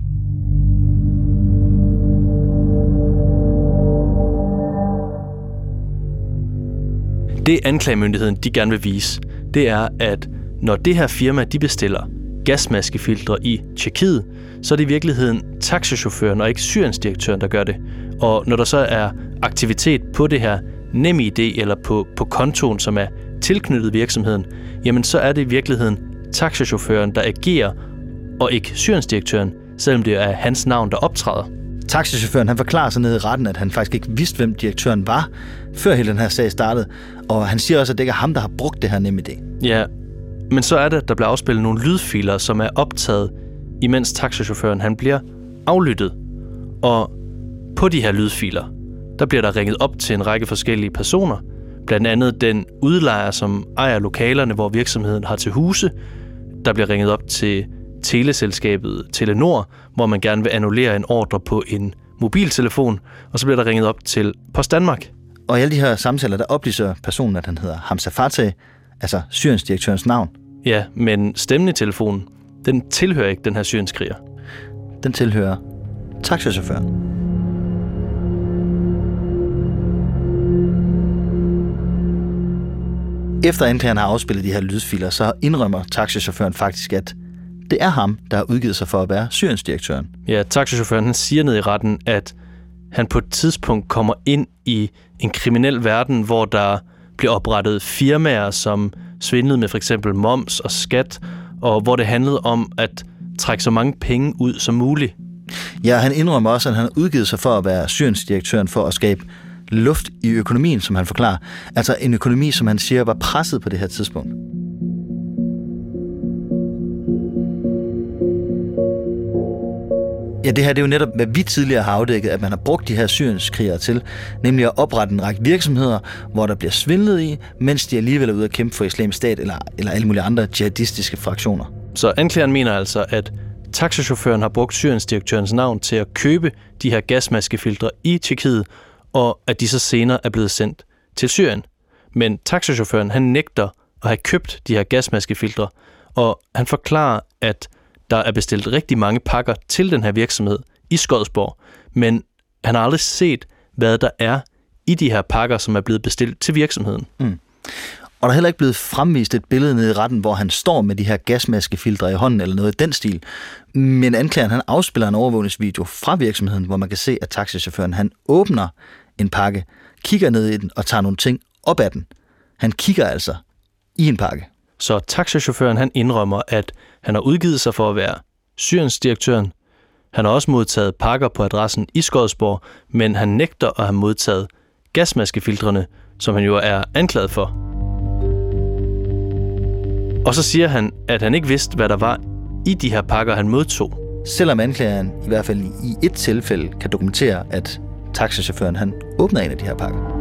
Det 7.45 7.59
anklagemyndigheden 7.63 8.35
de 8.35 8.51
gerne 8.51 8.71
vil 8.71 8.83
vise, 8.83 9.21
det 9.53 9.69
er, 9.69 9.87
at 9.99 10.29
når 10.61 10.75
det 10.75 10.95
her 10.95 11.07
firma 11.07 11.43
de 11.43 11.59
bestiller 11.59 12.07
gasmaskefiltre 12.45 13.37
i 13.41 13.61
Tjekkiet, 13.77 14.25
så 14.61 14.73
er 14.73 14.75
det 14.75 14.83
i 14.83 14.87
virkeligheden 14.87 15.43
taxichaufføren 15.61 16.41
og 16.41 16.49
ikke 16.49 16.61
syriensdirektøren, 16.61 17.41
der 17.41 17.47
gør 17.47 17.63
det. 17.63 17.75
Og 18.21 18.43
når 18.47 18.55
der 18.55 18.63
så 18.63 18.77
er 18.77 19.11
aktivitet 19.41 20.01
på 20.13 20.27
det 20.27 20.41
her 20.41 20.59
NemID 20.93 21.39
eller 21.39 21.75
på, 21.83 22.07
på 22.15 22.25
kontoen, 22.25 22.79
som 22.79 22.97
er 22.97 23.05
tilknyttet 23.41 23.93
virksomheden, 23.93 24.45
jamen 24.85 25.03
så 25.03 25.19
er 25.19 25.33
det 25.33 25.41
i 25.41 25.45
virkeligheden 25.45 25.99
taxichaufføren, 26.33 27.15
der 27.15 27.21
agerer, 27.21 27.71
og 28.39 28.51
ikke 28.51 28.71
syriensdirektøren, 28.75 29.53
selvom 29.77 30.03
det 30.03 30.15
er 30.15 30.31
hans 30.31 30.67
navn, 30.67 30.91
der 30.91 30.97
optræder. 30.97 31.49
Taxichaufføren 31.87 32.47
han 32.47 32.57
forklarer 32.57 32.89
sig 32.89 33.01
nede 33.01 33.15
i 33.15 33.19
retten, 33.19 33.47
at 33.47 33.57
han 33.57 33.71
faktisk 33.71 33.95
ikke 33.95 34.07
vidste, 34.09 34.37
hvem 34.37 34.55
direktøren 34.55 35.07
var, 35.07 35.29
før 35.73 35.95
hele 35.95 36.09
den 36.09 36.17
her 36.17 36.29
sag 36.29 36.51
startede. 36.51 36.85
Og 37.29 37.47
han 37.47 37.59
siger 37.59 37.79
også, 37.79 37.93
at 37.93 37.97
det 37.97 38.03
ikke 38.03 38.09
er 38.09 38.13
ham, 38.13 38.33
der 38.33 38.41
har 38.41 38.51
brugt 38.57 38.81
det 38.81 38.89
her 38.89 38.99
NemID. 38.99 39.29
Ja, 39.63 39.85
men 40.51 40.63
så 40.63 40.77
er 40.77 40.89
det, 40.89 40.97
at 40.97 41.07
der 41.07 41.15
bliver 41.15 41.27
afspillet 41.27 41.63
nogle 41.63 41.83
lydfiler, 41.83 42.37
som 42.37 42.59
er 42.59 42.69
optaget, 42.75 43.31
imens 43.81 44.13
taxichaufføren 44.13 44.81
han 44.81 44.95
bliver 44.95 45.19
aflyttet. 45.67 46.13
Og 46.81 47.11
på 47.75 47.89
de 47.89 48.01
her 48.01 48.11
lydfiler, 48.11 48.78
der 49.19 49.25
bliver 49.25 49.41
der 49.41 49.55
ringet 49.55 49.77
op 49.79 49.99
til 49.99 50.13
en 50.13 50.27
række 50.27 50.45
forskellige 50.45 50.91
personer. 50.91 51.37
Blandt 51.87 52.07
andet 52.07 52.41
den 52.41 52.65
udlejer, 52.81 53.31
som 53.31 53.67
ejer 53.77 53.99
lokalerne, 53.99 54.53
hvor 54.53 54.69
virksomheden 54.69 55.23
har 55.23 55.35
til 55.35 55.51
huse. 55.51 55.91
Der 56.65 56.73
bliver 56.73 56.89
ringet 56.89 57.11
op 57.11 57.27
til 57.27 57.65
teleselskabet 58.03 59.07
Telenor, 59.13 59.69
hvor 59.95 60.05
man 60.05 60.21
gerne 60.21 60.43
vil 60.43 60.49
annullere 60.49 60.95
en 60.95 61.05
ordre 61.09 61.39
på 61.39 61.63
en 61.67 61.93
mobiltelefon. 62.21 62.99
Og 63.33 63.39
så 63.39 63.45
bliver 63.45 63.55
der 63.55 63.65
ringet 63.65 63.87
op 63.87 64.05
til 64.05 64.33
Post 64.53 64.71
Danmark. 64.71 65.11
Og 65.47 65.59
i 65.59 65.61
alle 65.61 65.75
de 65.75 65.79
her 65.79 65.95
samtaler, 65.95 66.37
der 66.37 66.45
oplyser 66.45 66.93
personen, 67.03 67.35
at 67.35 67.45
han 67.45 67.57
hedder 67.57 67.77
Hamza 67.77 68.09
Fateh, 68.09 68.51
altså 69.01 69.21
Syriens 69.29 70.05
navn. 70.05 70.29
Ja, 70.65 70.83
men 70.95 71.35
stemmen 71.35 71.69
i 71.69 71.73
telefonen, 71.73 72.27
den 72.65 72.89
tilhører 72.89 73.29
ikke 73.29 73.41
den 73.45 73.55
her 73.55 73.63
syrienskriger. 73.63 74.15
Den 75.03 75.13
tilhører 75.13 75.55
taxichaufføren. 76.23 77.08
Efter 83.43 83.65
anklageren 83.65 83.97
har 83.97 84.05
afspillet 84.05 84.45
de 84.45 84.51
her 84.51 84.61
lydfiler, 84.61 85.09
så 85.09 85.31
indrømmer 85.41 85.83
taxichaufføren 85.91 86.53
faktisk, 86.53 86.93
at 86.93 87.15
det 87.71 87.77
er 87.81 87.89
ham, 87.89 88.17
der 88.31 88.37
har 88.37 88.43
udgivet 88.43 88.75
sig 88.75 88.87
for 88.87 89.01
at 89.01 89.09
være 89.09 89.27
Syriens-direktøren. 89.31 90.07
Ja, 90.27 90.43
taxichaufføren 90.49 91.05
han 91.05 91.13
siger 91.13 91.43
ned 91.43 91.55
i 91.55 91.61
retten, 91.61 91.99
at 92.05 92.35
han 92.91 93.07
på 93.07 93.17
et 93.17 93.29
tidspunkt 93.31 93.87
kommer 93.87 94.13
ind 94.25 94.47
i 94.65 94.89
en 95.19 95.29
kriminel 95.29 95.83
verden, 95.83 96.21
hvor 96.21 96.45
der 96.45 96.77
bliver 97.17 97.31
oprettet 97.31 97.81
firmaer, 97.81 98.51
som 98.51 98.93
svindlede 99.21 99.57
med 99.57 99.67
for 99.67 99.77
eksempel 99.77 100.15
moms 100.15 100.59
og 100.59 100.71
skat, 100.71 101.19
og 101.61 101.81
hvor 101.81 101.95
det 101.95 102.05
handlede 102.05 102.39
om 102.39 102.71
at 102.77 103.03
trække 103.39 103.63
så 103.63 103.71
mange 103.71 103.93
penge 104.01 104.33
ud 104.39 104.53
som 104.53 104.75
muligt. 104.75 105.15
Ja, 105.83 105.97
han 105.97 106.11
indrømmer 106.11 106.49
også, 106.49 106.69
at 106.69 106.75
han 106.75 106.83
har 106.83 106.91
udgivet 106.95 107.27
sig 107.27 107.39
for 107.39 107.57
at 107.57 107.65
være 107.65 107.89
Syriens-direktøren 107.89 108.67
for 108.67 108.85
at 108.85 108.93
skabe 108.93 109.23
luft 109.69 110.09
i 110.23 110.29
økonomien, 110.29 110.81
som 110.81 110.95
han 110.95 111.05
forklarer. 111.05 111.37
Altså 111.75 111.95
en 112.01 112.13
økonomi, 112.13 112.51
som 112.51 112.67
han 112.67 112.79
siger 112.79 113.03
var 113.03 113.17
presset 113.19 113.61
på 113.61 113.69
det 113.69 113.79
her 113.79 113.87
tidspunkt. 113.87 114.33
Ja, 120.45 120.51
det 120.51 120.63
her 120.63 120.73
det 120.73 120.81
er 120.81 120.83
jo 120.83 120.87
netop, 120.87 121.09
hvad 121.15 121.25
vi 121.33 121.43
tidligere 121.43 121.83
har 121.83 121.91
afdækket, 121.91 122.29
at 122.29 122.41
man 122.41 122.51
har 122.51 122.57
brugt 122.57 122.87
de 122.87 122.95
her 122.95 123.07
syrienskrigere 123.07 123.77
til, 123.77 124.03
nemlig 124.43 124.65
at 124.65 124.71
oprette 124.77 125.13
en 125.13 125.23
række 125.23 125.41
virksomheder, 125.43 125.99
hvor 126.33 126.47
der 126.47 126.55
bliver 126.55 126.71
svindlet 126.71 127.21
i, 127.21 127.37
mens 127.59 127.87
de 127.87 127.97
alligevel 127.97 128.29
er 128.29 128.33
ude 128.33 128.45
at 128.45 128.51
kæmpe 128.51 128.75
for 128.75 128.85
islamisk 128.85 129.17
stat 129.17 129.39
eller, 129.39 129.57
eller 129.77 129.91
alle 129.91 130.07
mulige 130.07 130.21
andre 130.21 130.47
jihadistiske 130.59 131.17
fraktioner. 131.17 131.73
Så 131.95 132.13
anklageren 132.17 132.51
mener 132.51 132.73
altså, 132.73 133.05
at 133.09 133.33
taxichaufføren 133.73 134.41
har 134.41 134.49
brugt 134.49 134.73
Syriens 134.73 135.53
navn 135.53 135.79
til 135.79 135.95
at 135.95 136.13
købe 136.13 136.51
de 136.81 136.89
her 136.89 137.01
gasmaskefiltre 137.01 137.89
i 138.03 138.17
Tjekkiet, 138.17 138.65
og 139.13 139.39
at 139.47 139.59
de 139.59 139.67
så 139.67 139.79
senere 139.79 140.19
er 140.23 140.29
blevet 140.29 140.51
sendt 140.51 140.85
til 141.15 141.29
Syrien. 141.29 141.65
Men 142.13 142.37
taxachaufføren, 142.45 143.11
han 143.11 143.21
nægter 143.21 143.67
at 144.03 144.09
have 144.09 144.17
købt 144.17 144.61
de 144.67 144.75
her 144.75 144.83
gasmaskefiltre, 144.83 145.67
og 146.15 146.41
han 146.55 146.65
forklarer, 146.65 147.19
at 147.41 147.69
der 148.09 148.17
er 148.17 148.31
bestilt 148.31 148.67
rigtig 148.67 148.97
mange 148.97 149.19
pakker 149.19 149.53
til 149.67 149.91
den 149.91 150.03
her 150.03 150.11
virksomhed 150.11 150.59
i 150.89 150.97
Skodsborg, 150.97 151.57
men 151.93 152.23
han 152.63 152.75
har 152.75 152.81
aldrig 152.81 152.99
set, 152.99 153.45
hvad 153.77 153.97
der 153.97 154.09
er 154.19 154.39
i 154.87 154.95
de 154.95 155.11
her 155.11 155.21
pakker, 155.21 155.57
som 155.57 155.75
er 155.75 155.81
blevet 155.81 156.01
bestilt 156.01 156.41
til 156.41 156.55
virksomheden. 156.55 157.07
Mm. 157.19 157.39
Og 158.21 158.27
der 158.27 158.29
er 158.29 158.33
heller 158.33 158.47
ikke 158.47 158.57
blevet 158.57 158.75
fremvist 158.75 159.33
et 159.33 159.45
billede 159.45 159.75
nede 159.75 159.89
i 159.89 159.93
retten, 159.93 160.19
hvor 160.19 160.33
han 160.33 160.49
står 160.49 160.81
med 160.81 160.95
de 160.95 161.03
her 161.03 161.17
gasmaskefiltre 161.17 162.11
i 162.11 162.13
hånden 162.13 162.41
eller 162.41 162.55
noget 162.55 162.71
i 162.71 162.75
den 162.79 162.93
stil. 162.93 163.23
Men 163.73 164.15
anklageren 164.15 164.51
han 164.51 164.61
afspiller 164.67 165.07
en 165.07 165.15
overvågningsvideo 165.15 165.83
fra 165.83 166.15
virksomheden, 166.15 166.63
hvor 166.63 166.77
man 166.77 166.89
kan 166.89 166.97
se, 166.97 167.17
at 167.21 167.29
taxichaufføren 167.29 167.93
han 167.93 168.11
åbner 168.27 168.67
en 169.19 169.29
pakke, 169.29 169.65
kigger 170.03 170.29
ned 170.29 170.47
i 170.47 170.57
den 170.57 170.71
og 170.75 170.85
tager 170.85 171.01
nogle 171.01 171.17
ting 171.17 171.39
op 171.63 171.79
af 171.79 171.91
den. 171.91 172.05
Han 172.57 172.71
kigger 172.71 173.07
altså 173.07 173.35
i 173.95 174.07
en 174.07 174.17
pakke. 174.17 174.47
Så 174.79 174.99
taxichaufføren 174.99 175.77
han 175.77 175.91
indrømmer, 175.93 176.41
at 176.47 176.71
han 177.03 177.15
har 177.15 177.21
udgivet 177.21 177.61
sig 177.61 177.75
for 177.75 177.89
at 177.89 177.95
være 177.95 178.15
Syriens-direktøren. 178.57 179.53
Han 180.13 180.25
har 180.25 180.31
også 180.31 180.51
modtaget 180.51 180.95
pakker 180.95 181.27
på 181.27 181.43
adressen 181.43 181.87
i 181.93 182.01
Skodsborg, 182.01 182.61
men 182.89 183.15
han 183.15 183.29
nægter 183.29 183.79
at 183.79 183.85
have 183.85 183.93
modtaget 183.93 184.47
gasmaskefiltrene, 184.93 185.85
som 186.19 186.35
han 186.35 186.43
jo 186.43 186.55
er 186.55 186.83
anklaget 186.93 187.31
for. 187.31 187.45
Og 190.25 190.35
så 190.35 190.43
siger 190.43 190.67
han, 190.67 190.91
at 191.07 191.21
han 191.21 191.35
ikke 191.35 191.47
vidste, 191.47 191.75
hvad 191.75 191.89
der 191.89 191.97
var 191.97 192.19
i 192.67 192.73
de 192.73 192.89
her 192.89 193.01
pakker, 193.01 193.35
han 193.35 193.49
modtog. 193.49 194.21
Selvom 194.25 194.59
anklageren 194.59 195.11
i 195.25 195.27
hvert 195.27 195.45
fald 195.45 195.59
i 195.59 196.05
et 196.05 196.13
tilfælde 196.13 196.71
kan 196.81 196.91
dokumentere, 196.91 197.45
at 197.49 197.81
taxichaufføren 198.13 198.75
han 198.75 198.93
åbner 199.19 199.41
en 199.41 199.51
af 199.51 199.57
de 199.57 199.65
her 199.65 199.75
pakker. 199.75 200.19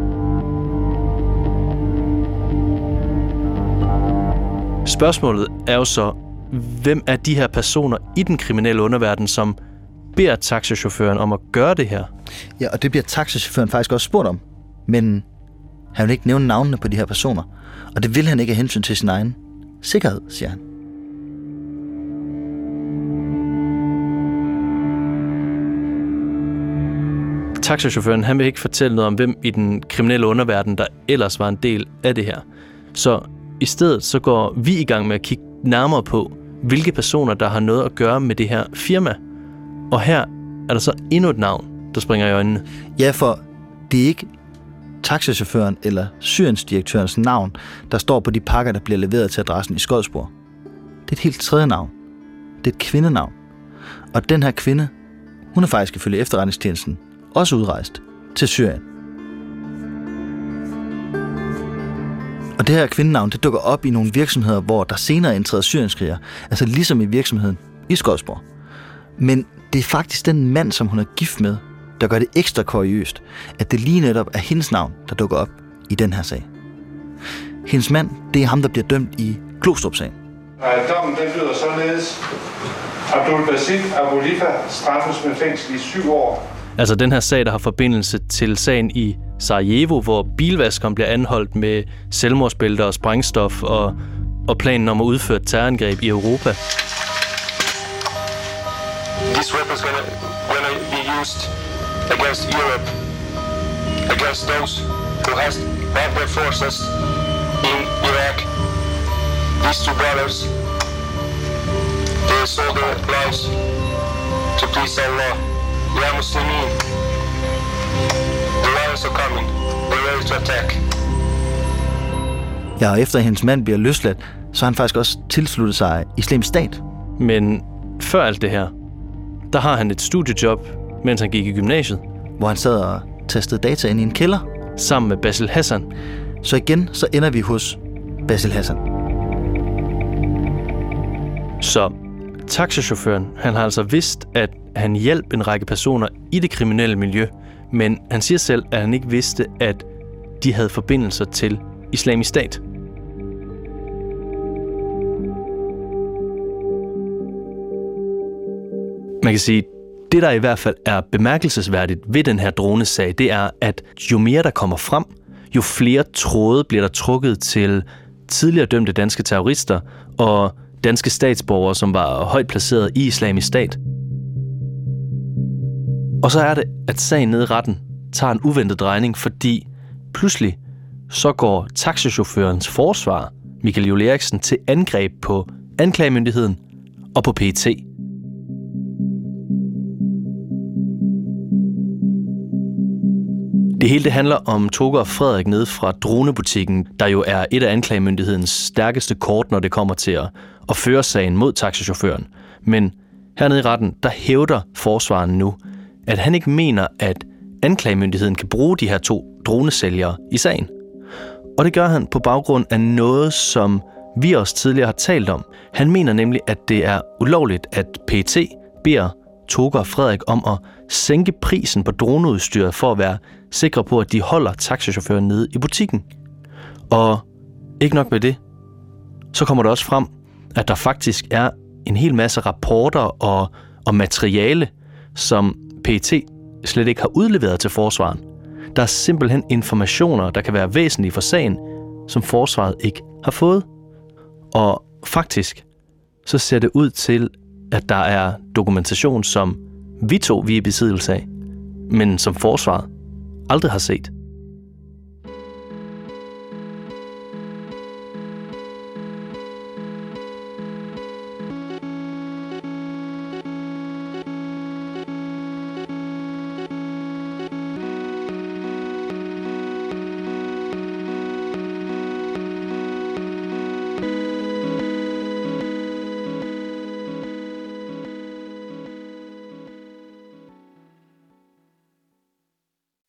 Spørgsmålet 4.87 5.49
er 5.67 5.75
jo 5.75 5.85
så, 5.85 6.13
hvem 6.83 7.03
er 7.07 7.17
de 7.17 7.35
her 7.35 7.47
personer 7.47 7.97
i 8.17 8.23
den 8.23 8.39
kriminelle 8.39 8.83
underverden, 8.83 9.29
som 9.29 9.57
beder 10.17 10.37
taxachaufføren 10.37 11.19
om 11.19 11.33
at 11.33 11.39
gøre 11.53 11.75
det 11.75 11.89
her? 11.89 12.05
Ja, 12.61 12.69
og 12.73 12.83
det 12.83 12.91
bliver 12.91 13.05
taxachaufføren 13.05 13.69
faktisk 13.69 13.93
også 13.93 14.05
spurgt 14.05 14.29
om. 14.29 14.41
Men 14.87 15.25
han 15.95 16.07
vil 16.07 16.13
ikke 16.13 16.27
nævne 16.27 16.47
navnene 16.47 16.77
på 16.77 16.89
de 16.89 16.97
her 16.97 17.07
personer. 17.07 17.43
Og 17.97 18.03
det 18.03 18.15
vil 18.15 18.27
han 18.27 18.41
ikke 18.41 18.51
af 18.51 18.57
hensyn 18.57 18.83
til 18.83 18.97
sin 18.97 19.09
egen 19.09 19.37
sikkerhed, 19.83 20.21
siger 20.29 20.49
han. 20.49 20.68
Taxachaufføren 27.69 28.25
han 28.25 28.39
vil 28.39 28.47
ikke 28.47 28.61
fortælle 28.61 28.97
noget 28.97 29.07
om, 29.07 29.15
hvem 29.15 29.35
i 29.45 29.51
den 29.51 29.83
kriminelle 29.83 30.27
underverden, 30.27 30.79
der 30.79 30.87
ellers 31.09 31.39
var 31.39 31.49
en 31.49 31.57
del 31.57 31.87
af 32.05 32.15
det 32.15 32.25
her. 32.25 32.41
Så 32.95 33.21
i 33.61 33.65
stedet 33.65 34.05
så 34.05 34.19
går 34.19 34.55
vi 34.57 34.79
i 34.79 34.85
gang 34.85 35.09
med 35.09 35.15
at 35.15 35.23
kigge 35.23 35.45
nærmere 35.65 36.03
på, 36.03 36.33
hvilke 36.63 36.93
personer, 36.93 37.35
der 37.35 37.49
har 37.49 37.61
noget 37.61 37.85
at 37.85 37.95
gøre 37.95 38.21
med 38.21 38.35
det 38.35 38.49
her 38.49 38.65
firma. 38.75 39.15
Og 39.93 40.01
her 40.01 40.21
er 40.69 40.73
der 40.73 40.79
så 40.79 40.93
endnu 41.11 41.31
et 41.31 41.39
navn, 41.39 41.67
der 41.95 42.01
springer 42.01 42.29
i 42.29 42.33
øjnene. 42.33 42.67
Ja, 42.99 43.11
for 43.11 43.39
det 43.91 44.03
er 44.03 44.07
ikke 44.07 44.27
taxachaufføren 45.03 45.77
eller 45.83 46.07
syriensdirektørens 46.21 47.19
navn, 47.19 47.57
der 47.93 47.99
står 47.99 48.21
på 48.21 48.31
de 48.31 48.41
pakker, 48.41 48.73
der 48.73 48.81
bliver 48.81 48.99
leveret 48.99 49.31
til 49.31 49.41
adressen 49.41 49.77
i 49.77 49.79
Skodsborg. 49.79 50.29
Det 51.05 51.11
er 51.11 51.17
et 51.17 51.19
helt 51.19 51.41
tredje 51.41 51.67
navn. 51.67 51.91
Det 52.59 52.71
er 52.71 52.75
et 52.75 52.81
kvindenavn. 52.81 53.33
Og 54.15 54.29
den 54.29 54.43
her 54.43 54.51
kvinde, 54.51 54.89
hun 55.55 55.63
er 55.63 55.69
faktisk 55.69 55.97
ifølge 55.97 56.19
efterretningstjenesten 56.19 56.99
også 57.39 57.57
udrejst 57.57 58.03
til 58.37 58.49
Syrien. 58.49 58.83
Og 62.59 62.67
det 62.67 62.75
her 62.75 62.87
kvindenavn, 62.87 63.31
det 63.31 63.43
dukker 63.43 63.59
op 63.59 63.87
i 63.87 63.91
nogle 63.91 64.11
virksomheder, 64.15 64.61
hvor 64.61 64.85
der 64.85 64.97
senere 64.97 65.37
indtræder 65.37 65.63
syrienskriger, 65.63 66.17
altså 66.51 66.67
ligesom 66.67 67.01
i 67.01 67.05
virksomheden 67.05 67.59
i 67.89 67.97
Skodsborg. 67.97 68.39
Men 69.19 69.47
det 69.73 69.79
er 69.79 69.83
faktisk 69.83 70.27
den 70.27 70.53
mand, 70.53 70.73
som 70.73 70.87
hun 70.87 70.99
er 70.99 71.05
gift 71.17 71.41
med, 71.41 71.57
der 72.01 72.07
gør 72.07 72.19
det 72.19 72.29
ekstra 72.37 72.63
kuriøst, 72.63 73.23
at 73.59 73.71
det 73.71 73.81
lige 73.81 74.01
netop 74.01 74.27
er 74.35 74.39
hendes 74.39 74.73
navn, 74.73 74.93
der 75.09 75.15
dukker 75.15 75.37
op 75.37 75.51
i 75.91 75.95
den 75.95 76.13
her 76.13 76.23
sag. 76.23 76.47
Hendes 77.67 77.91
mand, 77.91 78.11
det 78.35 78.43
er 78.43 78.47
ham, 78.47 78.63
der 78.63 78.69
bliver 78.69 78.87
dømt 78.87 79.21
i 79.21 79.39
Klostrup-sagen. 79.61 80.13
Dommen 80.89 81.17
den 81.17 81.41
lyder 81.41 81.55
således. 81.55 82.21
Abdul 83.15 83.47
Basit 83.47 83.95
Abulifa 83.95 84.47
straffes 84.69 85.25
med 85.25 85.35
fængsel 85.35 85.75
i 85.75 85.79
syv 85.79 86.13
år. 86.13 86.58
Altså 86.79 86.95
den 86.95 87.13
her 87.13 87.21
sag, 87.21 87.45
der 87.45 87.51
har 87.51 87.59
forbindelse 87.59 88.19
til 88.19 88.57
sagen 88.57 88.91
i 88.91 89.17
Sarajevo, 89.39 90.01
hvor 90.01 90.27
bilvaskeren 90.37 90.95
bliver 90.95 91.09
anholdt 91.09 91.57
med 91.57 91.83
selvmordsbælter 92.11 92.85
og 92.85 92.95
sprængstof 92.95 93.63
og, 93.63 93.95
og 94.49 94.59
planen 94.59 94.89
om 94.89 95.01
at 95.01 95.05
udføre 95.05 95.37
et 95.37 95.47
terrorangreb 95.47 96.03
i 96.03 96.09
Europa. 96.09 96.51
These 99.35 99.53
weapon's 99.55 99.83
gonna, 99.87 100.03
gonna 100.53 100.73
be 100.95 101.01
used 101.21 101.41
against 102.17 102.43
Europe, 102.59 102.87
against 104.17 104.43
those 104.49 104.73
who 105.27 105.37
has 105.45 105.55
have 105.99 106.13
their 106.19 106.31
forces 106.39 106.77
in 107.71 107.79
Iraq. 108.11 108.37
These 109.65 109.81
two 109.85 109.95
brothers, 110.03 110.37
they 112.29 112.47
sold 112.47 112.75
their 112.81 112.95
lives 113.17 113.41
to 114.61 114.67
please 114.75 114.99
Allah 115.07 115.58
are 115.97 116.17
Muslimin. 116.17 116.69
The 118.65 118.71
lions 118.79 119.05
are 119.05 119.15
coming. 119.23 119.47
They're 119.91 120.05
ready 120.09 120.25
to 120.29 120.35
attack. 120.35 120.79
Ja, 122.81 122.91
og 122.91 123.01
efter 123.01 123.19
hendes 123.19 123.45
mand 123.45 123.65
bliver 123.65 123.79
løsladt, 123.79 124.19
så 124.53 124.65
har 124.65 124.71
han 124.71 124.75
faktisk 124.75 124.97
også 124.97 125.19
tilsluttet 125.31 125.77
sig 125.77 126.05
islamisk 126.17 126.49
stat. 126.49 126.83
Men 127.21 127.63
før 128.01 128.23
alt 128.23 128.43
det 128.43 128.51
her, 128.51 128.69
der 129.53 129.61
har 129.61 129.77
han 129.77 129.91
et 129.91 130.01
studiejob, 130.01 130.67
mens 131.05 131.21
han 131.21 131.31
gik 131.31 131.47
i 131.47 131.53
gymnasiet. 131.53 131.99
Hvor 132.39 132.49
han 132.49 132.57
sad 132.57 132.77
og 132.81 133.01
tastede 133.29 133.69
data 133.69 133.89
ind 133.89 134.01
i 134.01 134.03
en 134.03 134.11
kælder. 134.13 134.39
Sammen 134.77 135.09
med 135.09 135.17
Basil 135.17 135.49
Hassan. 135.49 135.93
Så 136.43 136.57
igen, 136.57 136.89
så 136.93 137.07
ender 137.13 137.31
vi 137.31 137.41
hos 137.41 137.79
Basil 138.29 138.53
Hassan. 138.53 138.77
Så 141.61 141.91
taxachaufføren, 142.49 143.27
han 143.37 143.55
har 143.55 143.65
altså 143.65 143.83
vidst, 143.83 144.25
at 144.35 144.51
han 144.77 144.97
hjalp 144.97 145.33
en 145.33 145.47
række 145.47 145.67
personer 145.67 146.09
i 146.33 146.39
det 146.39 146.51
kriminelle 146.51 146.97
miljø, 146.97 147.27
men 147.73 147.99
han 148.11 148.23
siger 148.23 148.39
selv, 148.39 148.63
at 148.73 148.81
han 148.81 148.95
ikke 148.95 149.11
vidste, 149.11 149.47
at 149.61 149.85
de 150.43 150.55
havde 150.55 150.69
forbindelser 150.69 151.25
til 151.25 151.59
islamisk 151.93 152.29
stat. 152.29 152.61
Man 159.25 159.33
kan 159.33 159.39
sige, 159.39 159.65
det 160.13 160.23
der 160.23 160.31
i 160.31 160.39
hvert 160.39 160.59
fald 160.59 160.75
er 160.87 161.01
bemærkelsesværdigt 161.13 162.01
ved 162.09 162.25
den 162.25 162.39
her 162.39 162.51
dronesag, 162.51 163.15
det 163.19 163.33
er, 163.33 163.51
at 163.61 163.83
jo 164.13 164.19
mere 164.19 164.43
der 164.43 164.51
kommer 164.51 164.77
frem, 164.77 165.05
jo 165.57 165.61
flere 165.61 166.05
tråde 166.15 166.65
bliver 166.65 166.83
der 166.83 166.89
trukket 166.89 167.41
til 167.41 167.83
tidligere 168.29 168.67
dømte 168.67 168.93
danske 168.93 169.23
terrorister 169.23 169.81
og 170.19 170.55
danske 170.85 171.11
statsborgere, 171.11 171.75
som 171.75 171.95
var 171.95 172.25
højt 172.25 172.47
placeret 172.47 172.91
i 172.95 173.07
islamisk 173.07 173.47
stat. 173.47 173.79
Og 176.23 176.31
så 176.31 176.41
er 176.41 176.55
det, 176.55 176.65
at 176.89 177.01
sagen 177.01 177.29
nede 177.29 177.43
i 177.43 177.47
retten 177.47 177.79
tager 178.13 178.33
en 178.33 178.41
uventet 178.45 178.81
drejning, 178.81 179.17
fordi 179.17 179.67
pludselig 180.15 180.59
så 181.11 181.33
går 181.33 181.69
taxichaufførens 181.75 182.69
forsvar, 182.69 183.33
Michael 183.63 183.87
Jule 183.87 184.09
Eriksen, 184.09 184.39
til 184.39 184.59
angreb 184.67 185.13
på 185.23 185.49
anklagemyndigheden 185.79 186.59
og 187.17 187.25
på 187.25 187.33
PET. 187.33 187.67
Det 193.81 193.91
hele 193.91 194.05
det 194.05 194.13
handler 194.13 194.37
om 194.37 194.69
Toger 194.69 195.01
og 195.01 195.07
Frederik 195.07 195.47
nede 195.47 195.67
fra 195.67 195.93
dronebutikken, 195.93 196.87
der 197.01 197.07
jo 197.07 197.25
er 197.27 197.45
et 197.51 197.63
af 197.63 197.73
anklagemyndighedens 197.73 198.51
stærkeste 198.51 199.15
kort, 199.15 199.51
når 199.51 199.61
det 199.61 199.71
kommer 199.71 199.95
til 199.95 200.11
at, 200.11 200.29
og 200.69 200.77
føre 200.77 201.03
sagen 201.03 201.37
mod 201.37 201.53
taxichaufføren. 201.53 202.27
Men 202.63 202.93
hernede 203.39 203.61
i 203.61 203.63
retten, 203.63 203.95
der 204.03 204.09
hævder 204.09 204.61
forsvaren 204.77 205.39
nu, 205.39 205.55
at 206.07 206.19
han 206.19 206.35
ikke 206.35 206.51
mener, 206.51 206.87
at 207.01 207.25
anklagemyndigheden 207.63 208.35
kan 208.35 208.49
bruge 208.49 208.77
de 208.77 208.89
her 208.89 208.99
to 208.99 209.25
dronesælgere 209.47 210.17
i 210.33 210.39
sagen. 210.39 210.69
Og 211.59 211.65
det 211.65 211.73
gør 211.73 211.89
han 211.89 212.07
på 212.07 212.19
baggrund 212.19 212.65
af 212.71 212.81
noget, 212.81 213.33
som 213.33 213.83
vi 214.21 214.33
også 214.33 214.55
tidligere 214.55 214.87
har 214.87 214.93
talt 214.93 215.29
om. 215.29 215.45
Han 215.75 215.91
mener 215.91 216.13
nemlig, 216.13 216.41
at 216.47 216.69
det 216.69 216.85
er 216.85 217.01
ulovligt, 217.21 217.67
at 217.73 217.87
PT 218.09 218.37
beder 218.85 219.09
Toker 219.49 219.83
Frederik 219.83 220.21
om 220.27 220.45
at 220.47 220.59
sænke 220.89 221.33
prisen 221.43 221.85
på 221.85 221.91
droneudstyret 221.91 222.75
for 222.75 222.93
at 222.93 222.99
være 222.99 223.19
sikre 223.51 223.85
på, 223.85 224.01
at 224.01 224.13
de 224.13 224.21
holder 224.21 224.53
taxichaufføren 224.53 225.29
nede 225.29 225.49
i 225.55 225.59
butikken. 225.59 226.05
Og 226.91 227.19
ikke 227.81 227.95
nok 227.95 228.11
med 228.11 228.21
det, 228.21 228.37
så 229.33 229.45
kommer 229.45 229.63
det 229.63 229.71
også 229.71 229.85
frem, 229.85 230.07
at 230.57 230.69
der 230.69 230.75
faktisk 230.75 231.27
er 231.31 231.51
en 231.87 231.97
hel 231.97 232.15
masse 232.15 232.41
rapporter 232.41 233.23
og, 233.25 233.51
og 233.87 233.95
materiale, 233.95 234.69
som 235.15 235.57
PET 235.85 236.13
slet 236.65 236.89
ikke 236.89 237.01
har 237.01 237.11
udleveret 237.17 237.61
til 237.61 237.71
forsvaren. 237.71 238.21
Der 238.77 238.83
er 238.83 238.87
simpelthen 238.87 239.45
informationer, 239.51 240.31
der 240.31 240.41
kan 240.41 240.55
være 240.55 240.75
væsentlige 240.75 241.13
for 241.13 241.21
sagen, 241.21 241.59
som 242.09 242.23
forsvaret 242.23 242.75
ikke 242.81 243.03
har 243.25 243.31
fået. 243.31 243.65
Og 244.55 244.85
faktisk, 245.07 245.65
så 246.27 246.39
ser 246.39 246.59
det 246.59 246.71
ud 246.75 246.91
til, 246.91 247.31
at 247.73 247.89
der 247.89 247.95
er 247.95 248.33
dokumentation, 248.57 249.25
som 249.25 249.59
vi 250.03 250.19
to 250.19 250.39
vi 250.47 250.53
er 250.53 250.57
i 250.57 250.61
besiddelse 250.61 251.15
af, 251.15 251.27
men 251.91 252.19
som 252.19 252.35
forsvaret 252.35 252.91
aldrig 253.51 253.71
har 253.71 253.79
set. 253.79 254.11